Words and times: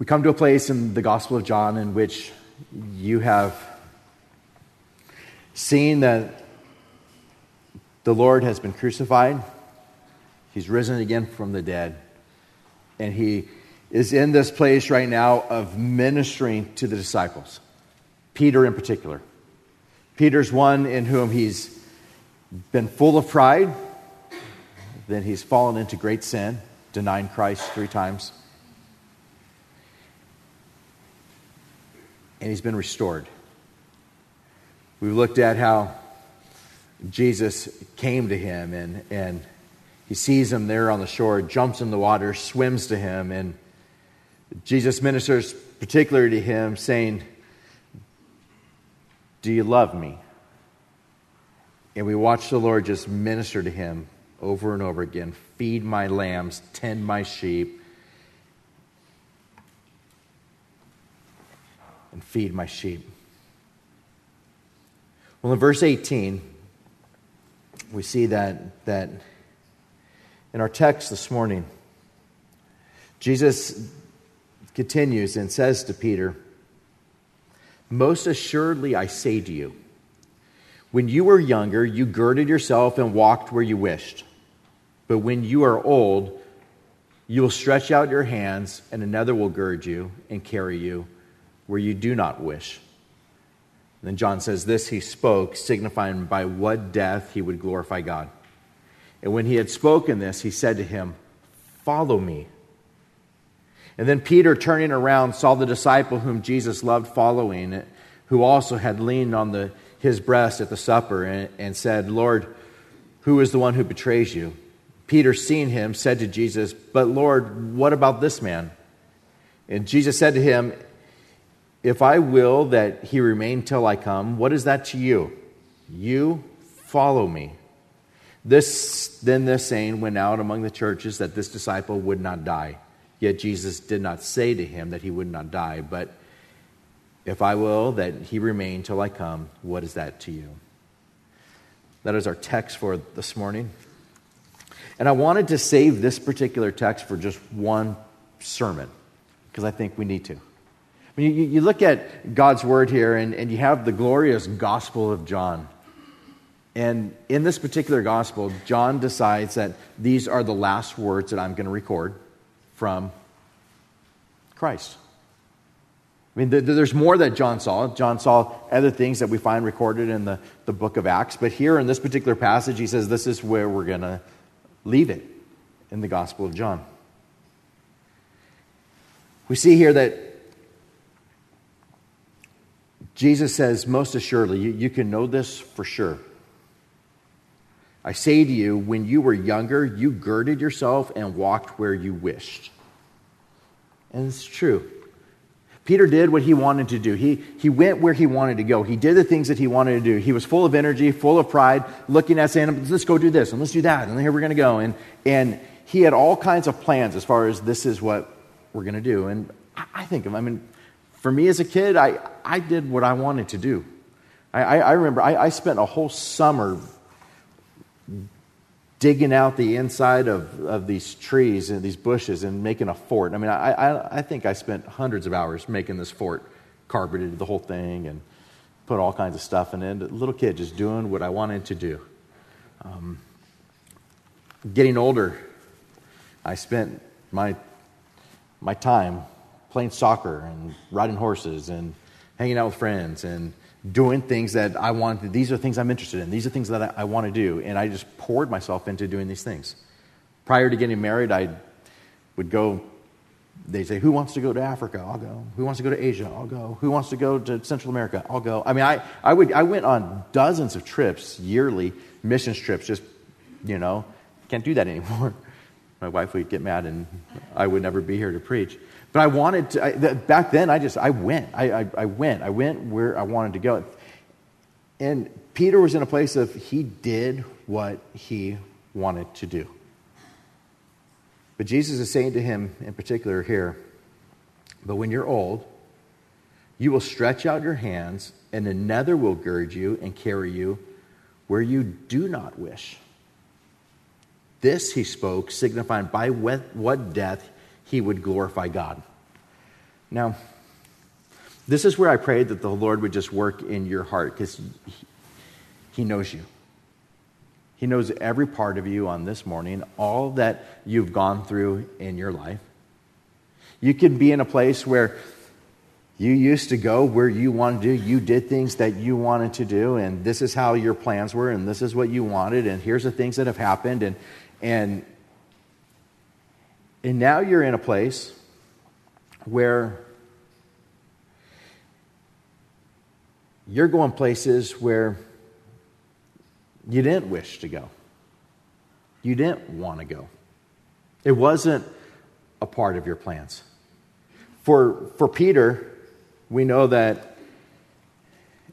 We 0.00 0.06
come 0.06 0.22
to 0.22 0.30
a 0.30 0.34
place 0.34 0.70
in 0.70 0.94
the 0.94 1.02
Gospel 1.02 1.36
of 1.36 1.44
John 1.44 1.76
in 1.76 1.92
which 1.92 2.32
you 2.94 3.20
have 3.20 3.54
seen 5.52 6.00
that 6.00 6.42
the 8.04 8.14
Lord 8.14 8.42
has 8.42 8.58
been 8.58 8.72
crucified, 8.72 9.42
He's 10.54 10.70
risen 10.70 10.98
again 11.02 11.26
from 11.26 11.52
the 11.52 11.60
dead, 11.60 11.96
and 12.98 13.12
He 13.12 13.48
is 13.90 14.14
in 14.14 14.32
this 14.32 14.50
place 14.50 14.88
right 14.88 15.06
now 15.06 15.42
of 15.50 15.78
ministering 15.78 16.72
to 16.76 16.86
the 16.86 16.96
disciples, 16.96 17.60
Peter 18.32 18.64
in 18.64 18.72
particular. 18.72 19.20
Peter's 20.16 20.50
one 20.50 20.86
in 20.86 21.04
whom 21.04 21.30
he's 21.30 21.78
been 22.72 22.88
full 22.88 23.18
of 23.18 23.28
pride, 23.28 23.74
then 25.08 25.22
he's 25.24 25.42
fallen 25.42 25.76
into 25.76 25.96
great 25.96 26.24
sin, 26.24 26.58
denying 26.94 27.28
Christ 27.28 27.70
three 27.72 27.88
times. 27.88 28.32
And 32.40 32.48
he's 32.48 32.60
been 32.60 32.76
restored. 32.76 33.26
We've 35.00 35.14
looked 35.14 35.38
at 35.38 35.56
how 35.56 35.94
Jesus 37.10 37.68
came 37.96 38.28
to 38.28 38.36
him 38.36 38.74
and, 38.74 39.02
and 39.10 39.42
he 40.08 40.14
sees 40.14 40.52
him 40.52 40.66
there 40.66 40.90
on 40.90 41.00
the 41.00 41.06
shore, 41.06 41.40
jumps 41.40 41.80
in 41.80 41.90
the 41.90 41.98
water, 41.98 42.34
swims 42.34 42.88
to 42.88 42.98
him, 42.98 43.30
and 43.30 43.54
Jesus 44.64 45.00
ministers 45.00 45.52
particularly 45.52 46.30
to 46.30 46.40
him, 46.40 46.76
saying, 46.76 47.22
Do 49.42 49.52
you 49.52 49.64
love 49.64 49.94
me? 49.94 50.18
And 51.96 52.06
we 52.06 52.14
watch 52.14 52.50
the 52.50 52.58
Lord 52.58 52.86
just 52.86 53.08
minister 53.08 53.62
to 53.62 53.70
him 53.70 54.06
over 54.40 54.74
and 54.74 54.82
over 54.82 55.02
again 55.02 55.32
feed 55.56 55.84
my 55.84 56.06
lambs, 56.06 56.62
tend 56.72 57.04
my 57.04 57.22
sheep, 57.22 57.79
and 62.12 62.22
feed 62.22 62.52
my 62.52 62.66
sheep. 62.66 63.08
Well, 65.42 65.52
in 65.52 65.58
verse 65.58 65.82
18, 65.82 66.42
we 67.92 68.02
see 68.02 68.26
that, 68.26 68.84
that 68.84 69.10
in 70.52 70.60
our 70.60 70.68
text 70.68 71.10
this 71.10 71.30
morning, 71.30 71.64
Jesus 73.20 73.90
continues 74.74 75.36
and 75.36 75.50
says 75.50 75.84
to 75.84 75.94
Peter, 75.94 76.36
Most 77.88 78.26
assuredly 78.26 78.94
I 78.94 79.06
say 79.06 79.40
to 79.40 79.52
you, 79.52 79.74
when 80.90 81.08
you 81.08 81.24
were 81.24 81.38
younger, 81.38 81.84
you 81.84 82.04
girded 82.04 82.48
yourself 82.48 82.98
and 82.98 83.14
walked 83.14 83.52
where 83.52 83.62
you 83.62 83.76
wished. 83.76 84.24
But 85.06 85.18
when 85.18 85.44
you 85.44 85.62
are 85.62 85.82
old, 85.82 86.38
you 87.28 87.42
will 87.42 87.50
stretch 87.50 87.90
out 87.90 88.10
your 88.10 88.24
hands, 88.24 88.82
and 88.90 89.02
another 89.02 89.34
will 89.34 89.48
gird 89.48 89.86
you 89.86 90.10
and 90.28 90.42
carry 90.42 90.76
you 90.76 91.06
where 91.70 91.78
you 91.78 91.94
do 91.94 92.16
not 92.16 92.40
wish. 92.40 92.80
And 94.02 94.08
then 94.08 94.16
John 94.16 94.40
says, 94.40 94.64
This 94.64 94.88
he 94.88 94.98
spoke, 94.98 95.54
signifying 95.54 96.24
by 96.24 96.44
what 96.44 96.90
death 96.90 97.32
he 97.32 97.40
would 97.40 97.60
glorify 97.60 98.00
God. 98.00 98.28
And 99.22 99.32
when 99.32 99.46
he 99.46 99.54
had 99.54 99.70
spoken 99.70 100.18
this, 100.18 100.40
he 100.42 100.50
said 100.50 100.78
to 100.78 100.82
him, 100.82 101.14
Follow 101.84 102.18
me. 102.18 102.48
And 103.96 104.08
then 104.08 104.20
Peter, 104.20 104.56
turning 104.56 104.90
around, 104.90 105.36
saw 105.36 105.54
the 105.54 105.64
disciple 105.64 106.18
whom 106.18 106.42
Jesus 106.42 106.82
loved 106.82 107.06
following, 107.14 107.84
who 108.26 108.42
also 108.42 108.76
had 108.76 108.98
leaned 108.98 109.34
on 109.34 109.52
the 109.52 109.70
his 110.00 110.18
breast 110.18 110.60
at 110.60 110.70
the 110.70 110.76
supper 110.76 111.24
and, 111.24 111.48
and 111.58 111.76
said, 111.76 112.10
Lord, 112.10 112.52
who 113.20 113.38
is 113.38 113.52
the 113.52 113.58
one 113.58 113.74
who 113.74 113.84
betrays 113.84 114.34
you? 114.34 114.56
Peter, 115.06 115.34
seeing 115.34 115.68
him, 115.68 115.94
said 115.94 116.18
to 116.18 116.26
Jesus, 116.26 116.72
But 116.72 117.06
Lord, 117.06 117.74
what 117.74 117.92
about 117.92 118.20
this 118.20 118.42
man? 118.42 118.72
And 119.68 119.86
Jesus 119.86 120.18
said 120.18 120.34
to 120.34 120.42
him, 120.42 120.72
If 121.82 122.02
I 122.02 122.18
will 122.18 122.66
that 122.66 123.04
he 123.04 123.20
remain 123.20 123.62
till 123.62 123.86
I 123.86 123.96
come, 123.96 124.36
what 124.36 124.52
is 124.52 124.64
that 124.64 124.86
to 124.86 124.98
you? 124.98 125.36
You 125.88 126.44
follow 126.86 127.26
me. 127.26 127.52
This 128.44 129.18
then 129.22 129.44
this 129.44 129.66
saying 129.66 130.00
went 130.00 130.16
out 130.16 130.40
among 130.40 130.62
the 130.62 130.70
churches 130.70 131.18
that 131.18 131.34
this 131.34 131.48
disciple 131.48 131.98
would 132.00 132.20
not 132.20 132.44
die. 132.44 132.78
Yet 133.18 133.38
Jesus 133.38 133.80
did 133.80 134.00
not 134.00 134.22
say 134.22 134.54
to 134.54 134.64
him 134.64 134.90
that 134.90 135.02
he 135.02 135.10
would 135.10 135.30
not 135.30 135.50
die, 135.50 135.82
but 135.82 136.10
if 137.26 137.42
I 137.42 137.54
will 137.54 137.92
that 137.92 138.14
he 138.14 138.38
remain 138.38 138.82
till 138.82 139.00
I 139.00 139.10
come, 139.10 139.50
what 139.62 139.84
is 139.84 139.94
that 139.94 140.20
to 140.20 140.32
you? 140.32 140.48
That 142.02 142.14
is 142.14 142.26
our 142.26 142.34
text 142.34 142.78
for 142.78 142.96
this 142.96 143.36
morning. 143.36 143.70
And 144.98 145.06
I 145.06 145.12
wanted 145.12 145.48
to 145.48 145.58
save 145.58 146.00
this 146.00 146.18
particular 146.18 146.70
text 146.70 147.06
for 147.06 147.16
just 147.16 147.38
one 147.52 147.96
sermon 148.38 148.88
because 149.50 149.64
I 149.64 149.70
think 149.70 149.98
we 149.98 150.06
need 150.06 150.24
to. 150.26 150.40
You, 151.20 151.30
you 151.30 151.60
look 151.60 151.82
at 151.82 152.34
God's 152.34 152.64
word 152.64 152.90
here 152.90 153.16
and, 153.16 153.34
and 153.34 153.50
you 153.50 153.58
have 153.58 153.84
the 153.84 153.92
glorious 153.92 154.46
Gospel 154.46 155.12
of 155.12 155.24
John. 155.24 155.68
And 156.74 157.14
in 157.28 157.42
this 157.42 157.58
particular 157.58 158.02
gospel, 158.02 158.52
John 158.64 159.00
decides 159.00 159.56
that 159.56 159.72
these 159.98 160.28
are 160.28 160.42
the 160.44 160.54
last 160.54 160.96
words 160.96 161.32
that 161.32 161.40
I'm 161.40 161.54
going 161.54 161.64
to 161.64 161.70
record 161.70 162.14
from 162.74 163.10
Christ. 164.54 164.96
I 166.36 166.38
mean, 166.38 166.50
there's 166.50 166.94
more 166.94 167.18
that 167.18 167.34
John 167.34 167.58
saw. 167.58 167.92
John 167.92 168.20
saw 168.20 168.54
other 168.70 168.92
things 168.92 169.18
that 169.18 169.28
we 169.28 169.36
find 169.36 169.64
recorded 169.64 170.08
in 170.08 170.24
the, 170.24 170.38
the 170.64 170.72
book 170.72 170.96
of 170.96 171.06
Acts. 171.06 171.36
But 171.36 171.50
here 171.50 171.78
in 171.78 171.88
this 171.88 171.98
particular 171.98 172.36
passage, 172.36 172.78
he 172.78 172.86
says 172.86 173.08
this 173.08 173.26
is 173.26 173.42
where 173.42 173.68
we're 173.68 173.84
going 173.84 174.02
to 174.02 174.20
leave 174.84 175.10
it 175.10 175.24
in 175.90 176.00
the 176.00 176.08
Gospel 176.08 176.46
of 176.46 176.54
John. 176.54 176.84
We 179.48 179.56
see 179.56 179.74
here 179.74 179.92
that 179.92 180.29
Jesus 183.20 183.54
says, 183.54 183.86
most 183.86 184.14
assuredly, 184.14 184.58
you, 184.60 184.70
you 184.70 184.88
can 184.88 185.10
know 185.10 185.26
this 185.26 185.58
for 185.58 185.84
sure. 185.84 186.18
I 188.02 188.12
say 188.12 188.42
to 188.42 188.50
you, 188.50 188.78
when 188.78 189.04
you 189.04 189.20
were 189.20 189.34
younger, 189.34 189.84
you 189.84 190.10
girded 190.10 190.58
yourself 190.58 191.12
and 191.14 191.36
walked 191.36 191.78
where 191.78 191.92
you 191.92 192.14
wished. 192.14 192.70
And 194.10 194.26
it's 194.26 194.42
true. 194.42 194.90
Peter 195.84 196.06
did 196.06 196.30
what 196.30 196.40
he 196.40 196.54
wanted 196.54 196.88
to 196.88 196.98
do. 196.98 197.12
He, 197.12 197.44
he 197.58 197.68
went 197.68 198.00
where 198.00 198.14
he 198.14 198.24
wanted 198.24 198.56
to 198.56 198.64
go. 198.64 198.82
He 198.84 198.96
did 198.96 199.18
the 199.18 199.24
things 199.24 199.48
that 199.48 199.58
he 199.58 199.66
wanted 199.66 199.96
to 199.96 200.00
do. 200.00 200.16
He 200.16 200.32
was 200.32 200.46
full 200.46 200.64
of 200.64 200.74
energy, 200.74 201.12
full 201.12 201.38
of 201.38 201.50
pride, 201.50 201.84
looking 202.08 202.38
at 202.38 202.48
saying, 202.48 202.88
let's 202.88 203.04
go 203.04 203.18
do 203.18 203.28
this 203.28 203.50
and 203.50 203.60
let's 203.60 203.72
do 203.72 203.82
that, 203.82 204.08
and 204.08 204.18
here 204.18 204.32
we're 204.32 204.40
going 204.40 204.48
to 204.48 204.56
go. 204.56 204.78
And, 204.78 204.94
and 205.26 205.60
he 205.84 206.00
had 206.00 206.14
all 206.14 206.38
kinds 206.38 206.68
of 206.68 206.80
plans 206.80 207.16
as 207.16 207.24
far 207.26 207.48
as 207.48 207.60
this 207.60 207.84
is 207.84 208.00
what 208.00 208.34
we're 208.72 208.84
going 208.84 208.94
to 208.94 209.02
do. 209.02 209.26
And 209.26 209.50
I 209.76 210.06
think 210.06 210.24
of, 210.24 210.34
I 210.34 210.40
mean, 210.40 210.66
for 211.20 211.30
me 211.30 211.48
as 211.48 211.60
a 211.60 211.64
kid, 211.64 211.96
I, 211.96 212.18
I 212.44 212.60
did 212.60 212.90
what 212.90 213.04
I 213.04 213.12
wanted 213.12 213.50
to 213.50 213.58
do. 213.58 213.84
I, 214.52 214.62
I, 214.62 214.78
I 214.78 214.92
remember 214.92 215.20
I, 215.20 215.36
I 215.36 215.48
spent 215.50 215.78
a 215.78 215.84
whole 215.84 216.08
summer 216.08 216.78
digging 218.98 219.32
out 219.32 219.56
the 219.56 219.76
inside 219.76 220.28
of, 220.28 220.60
of 220.64 220.86
these 220.86 221.14
trees 221.14 221.70
and 221.70 221.82
these 221.82 221.96
bushes 221.96 222.42
and 222.42 222.62
making 222.62 222.88
a 222.88 222.94
fort. 222.94 223.34
I 223.34 223.38
mean, 223.38 223.50
I, 223.50 223.72
I, 223.72 224.18
I 224.18 224.22
think 224.22 224.46
I 224.46 224.54
spent 224.54 224.86
hundreds 224.86 225.26
of 225.26 225.32
hours 225.32 225.68
making 225.68 225.98
this 225.98 226.10
fort, 226.10 226.50
carpeted 226.88 227.38
the 227.38 227.44
whole 227.44 227.58
thing 227.58 228.06
and 228.06 228.20
put 228.86 228.98
all 228.98 229.12
kinds 229.12 229.34
of 229.34 229.42
stuff 229.42 229.74
in 229.74 229.82
it. 229.82 230.12
Little 230.12 230.34
kid 230.34 230.56
just 230.56 230.76
doing 230.76 231.10
what 231.10 231.22
I 231.22 231.28
wanted 231.28 231.66
to 231.66 231.74
do. 231.74 232.00
Um, 232.82 233.18
getting 234.72 234.96
older, 234.96 235.38
I 236.44 236.54
spent 236.54 237.00
my, 237.30 237.56
my 238.60 238.74
time 238.74 239.22
playing 239.70 239.90
soccer 239.90 240.40
and 240.40 240.74
riding 240.90 241.16
horses 241.16 241.68
and 241.68 241.94
hanging 242.38 242.58
out 242.58 242.66
with 242.66 242.74
friends 242.74 243.24
and 243.24 243.52
doing 243.90 244.20
things 244.20 244.52
that 244.54 244.76
I 244.76 244.90
wanted. 244.90 245.32
These 245.32 245.52
are 245.52 245.56
things 245.56 245.78
I'm 245.78 245.90
interested 245.90 246.20
in. 246.20 246.30
These 246.30 246.46
are 246.46 246.50
things 246.50 246.68
that 246.68 246.82
I, 246.82 246.94
I 246.98 247.04
want 247.04 247.26
to 247.26 247.32
do. 247.32 247.60
And 247.60 247.78
I 247.78 247.88
just 247.88 248.06
poured 248.18 248.50
myself 248.50 248.88
into 248.88 249.06
doing 249.08 249.28
these 249.28 249.42
things. 249.42 249.76
Prior 250.44 250.68
to 250.68 250.76
getting 250.76 251.00
married, 251.00 251.32
I 251.32 251.48
would 252.36 252.50
go, 252.50 252.82
they 253.66 253.84
say, 253.84 253.98
Who 253.98 254.10
wants 254.10 254.34
to 254.34 254.40
go 254.40 254.52
to 254.52 254.60
Africa? 254.60 255.04
I'll 255.06 255.18
go. 255.18 255.44
Who 255.56 255.64
wants 255.64 255.78
to 255.78 255.84
go 255.84 255.90
to 255.90 256.02
Asia? 256.02 256.24
I'll 256.24 256.46
go. 256.46 256.76
Who 256.80 256.90
wants 256.90 257.10
to 257.10 257.16
go 257.16 257.38
to 257.38 257.64
Central 257.64 257.90
America? 257.90 258.24
I'll 258.28 258.40
go. 258.40 258.62
I 258.66 258.72
mean, 258.72 258.84
I, 258.84 259.02
I, 259.22 259.32
would, 259.32 259.52
I 259.52 259.62
went 259.62 259.84
on 259.84 260.24
dozens 260.32 260.76
of 260.76 260.84
trips, 260.84 261.38
yearly 261.38 261.92
missions 262.22 262.58
trips, 262.58 262.86
just, 262.86 263.02
you 263.64 263.78
know, 263.78 264.04
can't 264.48 264.64
do 264.64 264.74
that 264.74 264.88
anymore. 264.88 265.34
My 266.00 266.08
wife 266.08 266.34
would 266.34 266.48
get 266.48 266.62
mad 266.62 266.86
and 266.86 267.06
I 267.54 267.66
would 267.66 267.82
never 267.82 268.00
be 268.00 268.16
here 268.16 268.32
to 268.32 268.40
preach. 268.40 268.78
But 269.12 269.20
I 269.20 269.26
wanted 269.26 269.70
to, 269.70 269.84
I, 269.84 270.14
back 270.14 270.50
then, 270.50 270.70
I 270.70 270.78
just, 270.78 270.96
I 270.96 271.10
went. 271.10 271.48
I, 271.52 271.72
I, 271.72 271.86
I 271.98 272.04
went. 272.06 272.42
I 272.42 272.50
went 272.50 272.80
where 272.86 273.18
I 273.18 273.22
wanted 273.22 273.54
to 273.54 273.58
go. 273.58 273.84
And 274.98 275.30
Peter 275.54 275.80
was 275.80 275.94
in 275.94 276.02
a 276.02 276.06
place 276.06 276.36
of 276.36 276.54
he 276.54 276.82
did 276.82 277.40
what 277.66 277.98
he 278.14 278.56
wanted 278.94 279.32
to 279.36 279.46
do. 279.46 279.66
But 281.56 281.66
Jesus 281.66 281.98
is 281.98 282.10
saying 282.10 282.32
to 282.34 282.42
him 282.42 282.74
in 282.80 282.94
particular 282.94 283.42
here, 283.42 283.76
but 284.84 284.96
when 284.96 285.10
you're 285.10 285.26
old, 285.26 285.66
you 286.78 286.90
will 286.90 287.00
stretch 287.00 287.44
out 287.44 287.62
your 287.62 287.74
hands, 287.74 288.32
and 288.52 288.66
another 288.66 289.14
will 289.14 289.34
gird 289.34 289.74
you 289.74 289.98
and 290.00 290.16
carry 290.16 290.50
you 290.50 290.78
where 291.46 291.60
you 291.60 291.82
do 291.82 292.26
not 292.28 292.58
wish. 292.58 292.96
This 294.60 294.92
he 294.92 295.04
spoke, 295.04 295.50
signifying 295.50 296.06
by 296.06 296.30
what 296.30 297.12
death 297.12 297.48
he 297.84 298.00
would 298.00 298.22
glorify 298.22 298.68
God. 298.68 299.02
Now, 300.10 300.36
this 301.66 301.84
is 301.84 301.96
where 301.96 302.10
I 302.10 302.16
pray 302.16 302.42
that 302.42 302.62
the 302.62 302.70
Lord 302.70 303.02
would 303.02 303.12
just 303.12 303.32
work 303.32 303.62
in 303.62 303.86
your 303.86 304.02
heart 304.02 304.34
because 304.36 304.60
He 305.92 306.04
knows 306.04 306.32
you. 306.34 306.40
He 307.76 307.86
knows 307.86 308.10
every 308.10 308.46
part 308.46 308.76
of 308.76 308.86
you 308.86 309.08
on 309.08 309.24
this 309.24 309.46
morning, 309.46 309.84
all 309.96 310.32
that 310.32 310.64
you've 310.84 311.12
gone 311.12 311.44
through 311.44 311.88
in 311.98 312.18
your 312.18 312.32
life. 312.32 312.58
You 313.80 313.94
could 313.94 314.18
be 314.18 314.32
in 314.32 314.40
a 314.40 314.44
place 314.44 314.86
where 314.86 315.16
you 316.18 316.32
used 316.32 316.68
to 316.68 316.76
go 316.76 317.04
where 317.04 317.28
you 317.28 317.50
wanted 317.50 317.82
to 317.82 317.96
do. 317.96 318.04
You 318.04 318.20
did 318.20 318.48
things 318.48 318.76
that 318.76 318.96
you 318.96 319.16
wanted 319.16 319.54
to 319.54 319.64
do, 319.64 319.96
and 319.96 320.22
this 320.22 320.42
is 320.42 320.52
how 320.52 320.74
your 320.74 320.92
plans 320.92 321.34
were, 321.34 321.50
and 321.50 321.66
this 321.66 321.80
is 321.80 321.94
what 321.94 322.10
you 322.10 322.22
wanted, 322.24 322.66
and 322.66 322.82
here's 322.82 323.04
the 323.04 323.12
things 323.12 323.36
that 323.36 323.46
have 323.46 323.56
happened, 323.56 324.02
and 324.02 324.16
and 324.62 325.04
and 327.02 327.18
now 327.18 327.40
you're 327.40 327.62
in 327.62 327.74
a 327.74 327.78
place 327.78 328.32
where 329.46 329.98
you're 333.66 333.88
going 333.88 334.12
places 334.12 334.72
where 334.80 335.16
you 336.88 337.02
didn't 337.02 337.30
wish 337.30 337.60
to 337.60 337.68
go. 337.68 337.88
You 339.22 339.34
didn't 339.34 339.70
want 339.70 340.00
to 340.00 340.04
go. 340.04 340.28
It 341.24 341.32
wasn't 341.32 341.86
a 342.60 342.66
part 342.66 342.96
of 342.96 343.06
your 343.06 343.16
plans. 343.16 343.62
For, 344.62 345.10
for 345.16 345.28
Peter, 345.28 345.86
we 346.50 346.64
know 346.64 346.86
that 346.88 347.36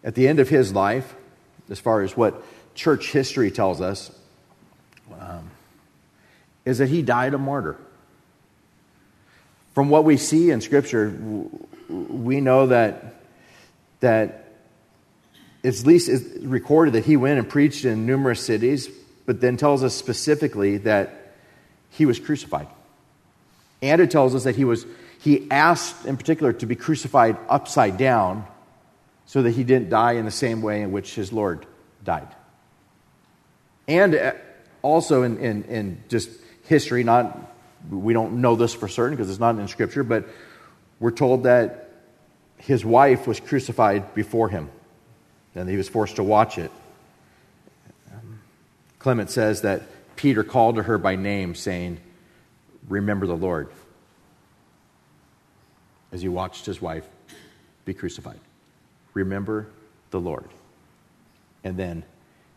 at 0.03 0.15
the 0.15 0.27
end 0.27 0.39
of 0.39 0.49
his 0.49 0.73
life, 0.73 1.15
as 1.69 1.79
far 1.79 2.01
as 2.01 2.17
what 2.17 2.43
church 2.75 3.11
history 3.11 3.51
tells 3.51 3.81
us, 3.81 4.11
um, 5.19 5.49
is 6.67 6.79
that 6.79 6.89
he 6.89 7.01
died 7.01 7.33
a 7.33 7.37
martyr. 7.37 7.77
From 9.73 9.89
what 9.89 10.03
we 10.03 10.17
see 10.17 10.51
in 10.51 10.59
Scripture, 10.59 11.17
we 11.87 12.41
know 12.41 12.67
that, 12.67 13.21
that 14.01 14.51
it's 15.63 15.79
at 15.81 15.87
least 15.87 16.09
it's 16.09 16.43
recorded 16.43 16.93
that 16.95 17.05
he 17.05 17.15
went 17.15 17.39
and 17.39 17.47
preached 17.47 17.85
in 17.85 18.05
numerous 18.05 18.41
cities, 18.41 18.89
but 19.25 19.39
then 19.39 19.55
tells 19.55 19.81
us 19.81 19.95
specifically 19.95 20.79
that 20.79 21.35
he 21.89 22.05
was 22.05 22.19
crucified. 22.19 22.67
And 23.81 24.01
it 24.01 24.11
tells 24.11 24.35
us 24.35 24.43
that 24.43 24.57
he 24.57 24.65
was 24.65 24.85
he 25.21 25.49
asked 25.49 26.05
in 26.05 26.17
particular 26.17 26.51
to 26.51 26.65
be 26.65 26.75
crucified 26.75 27.37
upside 27.47 27.95
down 27.95 28.45
so 29.25 29.41
that 29.41 29.51
he 29.51 29.63
didn't 29.63 29.89
die 29.89 30.13
in 30.13 30.25
the 30.25 30.31
same 30.31 30.61
way 30.61 30.81
in 30.81 30.91
which 30.91 31.15
his 31.15 31.31
Lord 31.31 31.65
died. 32.03 32.27
And 33.87 34.15
uh, 34.15 34.33
also 34.81 35.23
in, 35.23 35.37
in, 35.37 35.63
in 35.63 36.03
just 36.09 36.29
history, 36.67 37.03
not 37.03 37.53
we 37.89 38.13
don't 38.13 38.41
know 38.41 38.55
this 38.55 38.73
for 38.73 38.87
certain 38.87 39.15
because 39.15 39.29
it's 39.29 39.39
not 39.39 39.57
in 39.57 39.67
Scripture, 39.67 40.03
but 40.03 40.27
we're 40.99 41.11
told 41.11 41.43
that 41.43 41.89
his 42.57 42.83
wife 42.83 43.27
was 43.27 43.39
crucified 43.39 44.13
before 44.15 44.49
him, 44.49 44.69
and 45.55 45.69
he 45.69 45.77
was 45.77 45.87
forced 45.87 46.15
to 46.17 46.23
watch 46.23 46.57
it. 46.57 46.71
Clement 48.99 49.29
says 49.29 49.61
that 49.61 49.83
Peter 50.15 50.43
called 50.43 50.75
to 50.75 50.83
her 50.83 50.97
by 50.97 51.15
name, 51.15 51.55
saying, 51.55 51.99
Remember 52.89 53.27
the 53.27 53.37
Lord 53.37 53.69
as 56.11 56.21
he 56.21 56.27
watched 56.27 56.65
his 56.65 56.81
wife 56.81 57.07
be 57.85 57.93
crucified. 57.93 58.39
Remember 59.13 59.67
the 60.11 60.19
Lord. 60.19 60.49
And 61.63 61.77
then 61.77 62.03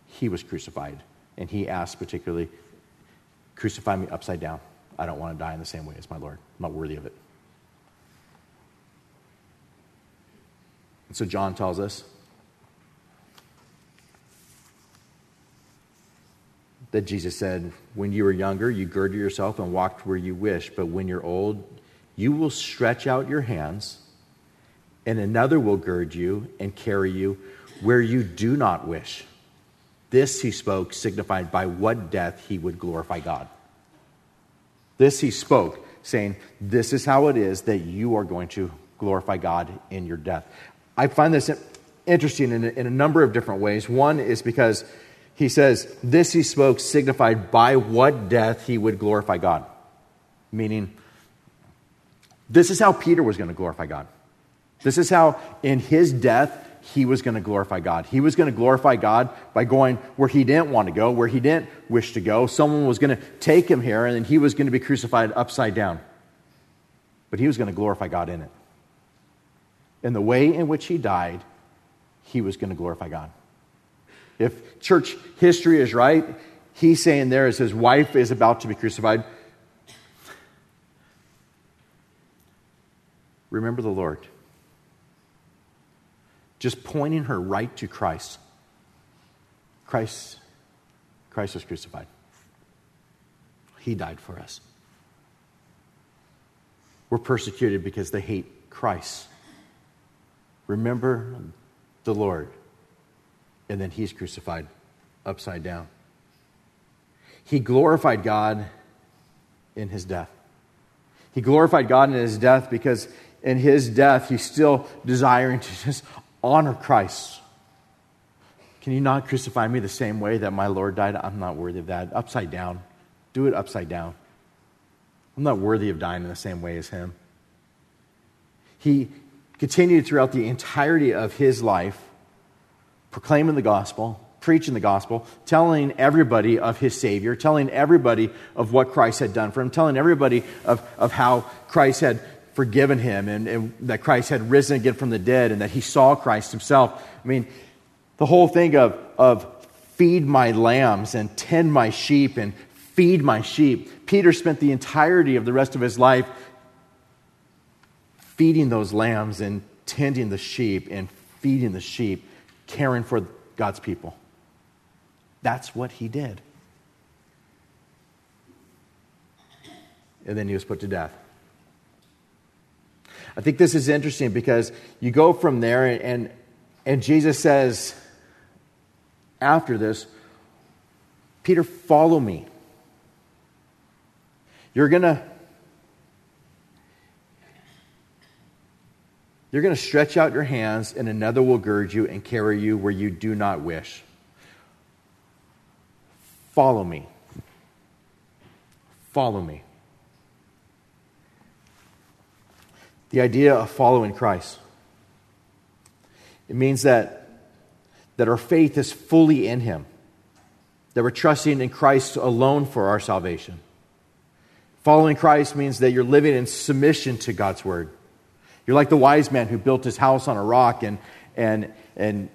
he 0.06 0.28
was 0.28 0.42
crucified, 0.42 1.02
and 1.36 1.50
he 1.50 1.68
asked 1.68 1.98
particularly, 1.98 2.48
Crucify 3.60 3.94
me 3.94 4.08
upside 4.08 4.40
down. 4.40 4.58
I 4.98 5.04
don't 5.04 5.18
want 5.18 5.38
to 5.38 5.38
die 5.38 5.52
in 5.52 5.60
the 5.60 5.66
same 5.66 5.84
way 5.84 5.94
as 5.98 6.08
my 6.08 6.16
Lord. 6.16 6.38
I'm 6.38 6.62
not 6.62 6.72
worthy 6.72 6.96
of 6.96 7.04
it. 7.04 7.12
And 11.08 11.16
so 11.16 11.26
John 11.26 11.54
tells 11.54 11.78
us 11.78 12.04
that 16.92 17.02
Jesus 17.02 17.36
said, 17.36 17.70
When 17.94 18.12
you 18.12 18.24
were 18.24 18.32
younger, 18.32 18.70
you 18.70 18.86
girded 18.86 19.18
yourself 19.18 19.58
and 19.58 19.74
walked 19.74 20.06
where 20.06 20.16
you 20.16 20.34
wished, 20.34 20.74
but 20.74 20.86
when 20.86 21.06
you're 21.06 21.22
old, 21.22 21.62
you 22.16 22.32
will 22.32 22.48
stretch 22.48 23.06
out 23.06 23.28
your 23.28 23.42
hands, 23.42 23.98
and 25.04 25.18
another 25.18 25.60
will 25.60 25.76
gird 25.76 26.14
you 26.14 26.48
and 26.58 26.74
carry 26.74 27.10
you 27.10 27.36
where 27.82 28.00
you 28.00 28.22
do 28.22 28.56
not 28.56 28.88
wish. 28.88 29.24
This 30.10 30.42
he 30.42 30.50
spoke, 30.50 30.92
signified 30.92 31.50
by 31.50 31.66
what 31.66 32.10
death 32.10 32.46
he 32.48 32.58
would 32.58 32.78
glorify 32.78 33.20
God. 33.20 33.48
This 34.98 35.20
he 35.20 35.30
spoke, 35.30 35.86
saying, 36.02 36.36
This 36.60 36.92
is 36.92 37.04
how 37.04 37.28
it 37.28 37.36
is 37.36 37.62
that 37.62 37.78
you 37.78 38.16
are 38.16 38.24
going 38.24 38.48
to 38.48 38.70
glorify 38.98 39.36
God 39.36 39.70
in 39.90 40.06
your 40.06 40.16
death. 40.16 40.46
I 40.96 41.06
find 41.06 41.32
this 41.32 41.50
interesting 42.06 42.52
in 42.52 42.64
a, 42.64 42.68
in 42.68 42.86
a 42.86 42.90
number 42.90 43.22
of 43.22 43.32
different 43.32 43.60
ways. 43.60 43.88
One 43.88 44.18
is 44.18 44.42
because 44.42 44.84
he 45.36 45.48
says, 45.48 45.94
This 46.02 46.32
he 46.32 46.42
spoke, 46.42 46.80
signified 46.80 47.50
by 47.50 47.76
what 47.76 48.28
death 48.28 48.66
he 48.66 48.76
would 48.76 48.98
glorify 48.98 49.38
God. 49.38 49.64
Meaning, 50.52 50.92
this 52.50 52.70
is 52.70 52.80
how 52.80 52.92
Peter 52.92 53.22
was 53.22 53.36
going 53.36 53.48
to 53.48 53.54
glorify 53.54 53.86
God. 53.86 54.08
This 54.82 54.98
is 54.98 55.08
how, 55.08 55.40
in 55.62 55.78
his 55.78 56.12
death, 56.12 56.66
he 56.80 57.04
was 57.04 57.22
going 57.22 57.34
to 57.34 57.40
glorify 57.40 57.80
God. 57.80 58.06
He 58.06 58.20
was 58.20 58.36
going 58.36 58.50
to 58.50 58.56
glorify 58.56 58.96
God 58.96 59.30
by 59.52 59.64
going 59.64 59.96
where 60.16 60.28
he 60.28 60.44
didn't 60.44 60.70
want 60.70 60.88
to 60.88 60.92
go, 60.92 61.10
where 61.10 61.28
he 61.28 61.40
didn't 61.40 61.68
wish 61.88 62.14
to 62.14 62.20
go. 62.20 62.46
Someone 62.46 62.86
was 62.86 62.98
going 62.98 63.16
to 63.16 63.22
take 63.38 63.68
him 63.68 63.80
here, 63.80 64.06
and 64.06 64.14
then 64.14 64.24
he 64.24 64.38
was 64.38 64.54
going 64.54 64.66
to 64.66 64.72
be 64.72 64.80
crucified 64.80 65.32
upside 65.36 65.74
down. 65.74 66.00
But 67.30 67.38
he 67.38 67.46
was 67.46 67.58
going 67.58 67.68
to 67.68 67.74
glorify 67.74 68.08
God 68.08 68.28
in 68.28 68.40
it. 68.42 68.50
In 70.02 70.14
the 70.14 70.20
way 70.20 70.52
in 70.52 70.68
which 70.68 70.86
he 70.86 70.96
died, 70.96 71.42
he 72.24 72.40
was 72.40 72.56
going 72.56 72.70
to 72.70 72.76
glorify 72.76 73.08
God. 73.08 73.30
If 74.38 74.80
church 74.80 75.16
history 75.38 75.80
is 75.80 75.92
right, 75.92 76.24
he's 76.72 77.02
saying 77.02 77.28
there 77.28 77.46
as 77.46 77.58
his 77.58 77.74
wife 77.74 78.16
is 78.16 78.30
about 78.30 78.60
to 78.62 78.68
be 78.68 78.74
crucified, 78.74 79.24
remember 83.50 83.82
the 83.82 83.90
Lord. 83.90 84.26
Just 86.60 86.84
pointing 86.84 87.24
her 87.24 87.40
right 87.40 87.74
to 87.78 87.88
Christ. 87.88 88.38
Christ, 89.86 90.38
Christ 91.30 91.54
was 91.54 91.64
crucified. 91.64 92.06
He 93.80 93.96
died 93.96 94.20
for 94.20 94.38
us. 94.38 94.60
We're 97.08 97.18
persecuted 97.18 97.82
because 97.82 98.12
they 98.12 98.20
hate 98.20 98.70
Christ. 98.70 99.26
Remember 100.68 101.35
the 102.04 102.14
Lord. 102.14 102.50
And 103.68 103.80
then 103.80 103.90
he's 103.90 104.12
crucified 104.12 104.68
upside 105.26 105.62
down. 105.62 105.88
He 107.44 107.58
glorified 107.58 108.23
God 108.23 108.66
in 109.75 109.88
his 109.88 110.04
death. 110.04 110.30
He 111.32 111.40
glorified 111.40 111.88
God 111.88 112.11
in 112.11 112.16
his 112.16 112.38
death 112.38 112.70
because 112.70 113.08
in 113.42 113.58
his 113.58 113.88
death, 113.88 114.28
he's 114.28 114.44
still 114.44 114.87
desiring 115.04 115.61
to 115.61 115.85
just 115.85 116.04
honor 116.42 116.75
Christ. 116.75 117.40
Can 118.82 118.92
you 118.92 119.00
not 119.00 119.28
crucify 119.28 119.68
me 119.68 119.80
the 119.80 119.88
same 119.88 120.20
way 120.20 120.38
that 120.38 120.52
my 120.52 120.68
Lord 120.68 120.94
died? 120.94 121.16
I'm 121.16 121.38
not 121.38 121.56
worthy 121.56 121.80
of 121.80 121.87
that. 121.87 122.14
Upside 122.14 122.50
down. 122.50 122.82
Do 123.32 123.47
it 123.47 123.54
upside 123.54 123.88
down. 123.88 124.14
I'm 125.37 125.42
not 125.42 125.59
worthy 125.59 125.90
of 125.90 125.99
dying 125.99 126.23
in 126.23 126.28
the 126.28 126.37
same 126.37 126.62
way 126.62 126.76
as 126.78 126.88
him. 126.88 127.14
He 128.78 129.09
continued 129.59 130.06
throughout 130.06 130.32
the 130.32 130.49
entirety 130.49 131.12
of 131.12 131.37
his 131.37 131.62
life 131.62 132.00
proclaiming 133.11 133.54
the 133.54 133.62
gospel, 133.62 134.20
preaching 134.40 134.75
the 134.75 134.80
gospel, 134.80 135.26
telling 135.44 135.92
everybody 135.99 136.59
of 136.59 136.78
his 136.78 136.99
Savior, 136.99 137.37
telling 137.37 137.68
everybody 137.70 138.30
of 138.56 138.73
what 138.73 138.92
Christ 138.92 139.20
had 139.20 139.35
done 139.35 139.52
for 139.52 139.61
him, 139.61 139.70
telling 139.70 139.97
everybody 139.97 140.42
of, 140.64 140.82
of 140.97 141.12
how 141.12 141.40
Christ 141.68 142.00
had 142.00 142.20
forgiven 142.54 142.99
him 142.99 143.28
and, 143.28 143.49
and, 143.49 143.75
that 143.80 144.02
Christ 144.02 144.30
had 144.30 144.50
risen 144.50 144.76
again 144.76 144.95
from 144.95 145.11
the 145.11 145.19
dead 145.19 145.52
and 145.52 145.61
that 145.61 145.71
he 145.71 145.80
saw 145.80 146.14
Christ 146.14 146.50
himself. 146.50 147.02
I 147.25 147.28
mean, 147.28 147.47
the 148.16 148.26
whole 148.26 148.49
thing 148.49 148.76
of, 148.76 148.99
of 149.19 149.47
feed 149.95 150.26
my 150.26 150.52
lambs 150.52 151.14
and 151.14 151.35
tend 151.37 151.73
my 151.73 151.90
sheep 151.90 152.37
and 152.37 152.54
feed 152.95 153.23
my 153.23 153.40
sheep. 153.42 154.07
Peter 154.07 154.33
spent 154.33 154.61
the 154.61 154.73
entirety 154.73 155.37
of 155.37 155.45
the 155.45 155.52
rest 155.52 155.75
of 155.75 155.80
his 155.80 155.99
life 155.99 156.26
feeding 158.19 158.69
those 158.69 158.92
lambs 158.92 159.40
and 159.40 159.62
tending 159.87 160.30
the 160.30 160.38
sheep 160.38 160.88
and 160.90 161.11
feeding 161.40 161.73
the 161.73 161.80
sheep, 161.80 162.26
caring 162.66 163.04
for 163.04 163.26
God's 163.57 163.80
people. 163.80 164.16
That's 165.42 165.75
what 165.75 165.92
he 165.92 166.09
did. 166.09 166.40
And 170.26 170.37
then 170.37 170.49
he 170.49 170.54
was 170.54 170.64
put 170.64 170.80
to 170.80 170.88
death. 170.88 171.12
I 173.37 173.40
think 173.40 173.58
this 173.58 173.75
is 173.75 173.88
interesting 173.88 174.32
because 174.32 174.72
you 174.99 175.10
go 175.10 175.32
from 175.32 175.60
there, 175.60 175.87
and, 175.87 176.30
and 176.84 177.02
Jesus 177.02 177.38
says, 177.38 177.94
after 179.40 179.78
this, 179.78 180.06
Peter, 181.42 181.64
follow 181.64 182.20
me. 182.20 182.46
You're 184.75 184.88
going 184.88 185.02
to. 185.02 185.22
You're 189.52 189.62
going 189.62 189.75
to 189.75 189.80
stretch 189.80 190.16
out 190.16 190.32
your 190.32 190.44
hands, 190.44 190.92
and 190.92 191.08
another 191.08 191.42
will 191.42 191.58
gird 191.58 191.92
you 191.92 192.06
and 192.06 192.22
carry 192.22 192.60
you 192.60 192.78
where 192.78 192.92
you 192.92 193.10
do 193.10 193.34
not 193.34 193.62
wish. 193.62 194.00
Follow 196.52 196.84
me. 196.84 197.08
Follow 199.12 199.40
me. 199.40 199.62
The 203.11 203.21
idea 203.21 203.55
of 203.55 203.71
following 203.71 204.14
Christ. 204.14 204.59
It 206.49 206.57
means 206.57 206.83
that, 206.83 207.29
that 208.17 208.29
our 208.29 208.37
faith 208.37 208.76
is 208.79 208.93
fully 208.93 209.47
in 209.47 209.61
Him, 209.61 209.87
that 210.95 211.02
we're 211.02 211.11
trusting 211.11 211.61
in 211.61 211.69
Christ 211.69 212.17
alone 212.17 212.67
for 212.67 212.88
our 212.88 213.00
salvation. 213.00 213.61
Following 214.83 215.17
Christ 215.17 215.55
means 215.55 215.81
that 215.81 215.90
you're 215.90 216.05
living 216.05 216.35
in 216.35 216.47
submission 216.47 217.19
to 217.19 217.33
God's 217.33 217.64
Word. 217.64 217.90
You're 218.67 218.75
like 218.75 218.88
the 218.88 218.97
wise 218.97 219.31
man 219.31 219.49
who 219.49 219.59
built 219.59 219.85
his 219.85 219.97
house 219.97 220.29
on 220.29 220.37
a 220.37 220.43
rock 220.43 220.83
and, 220.83 220.99
and, 221.37 221.73
and, 221.97 222.29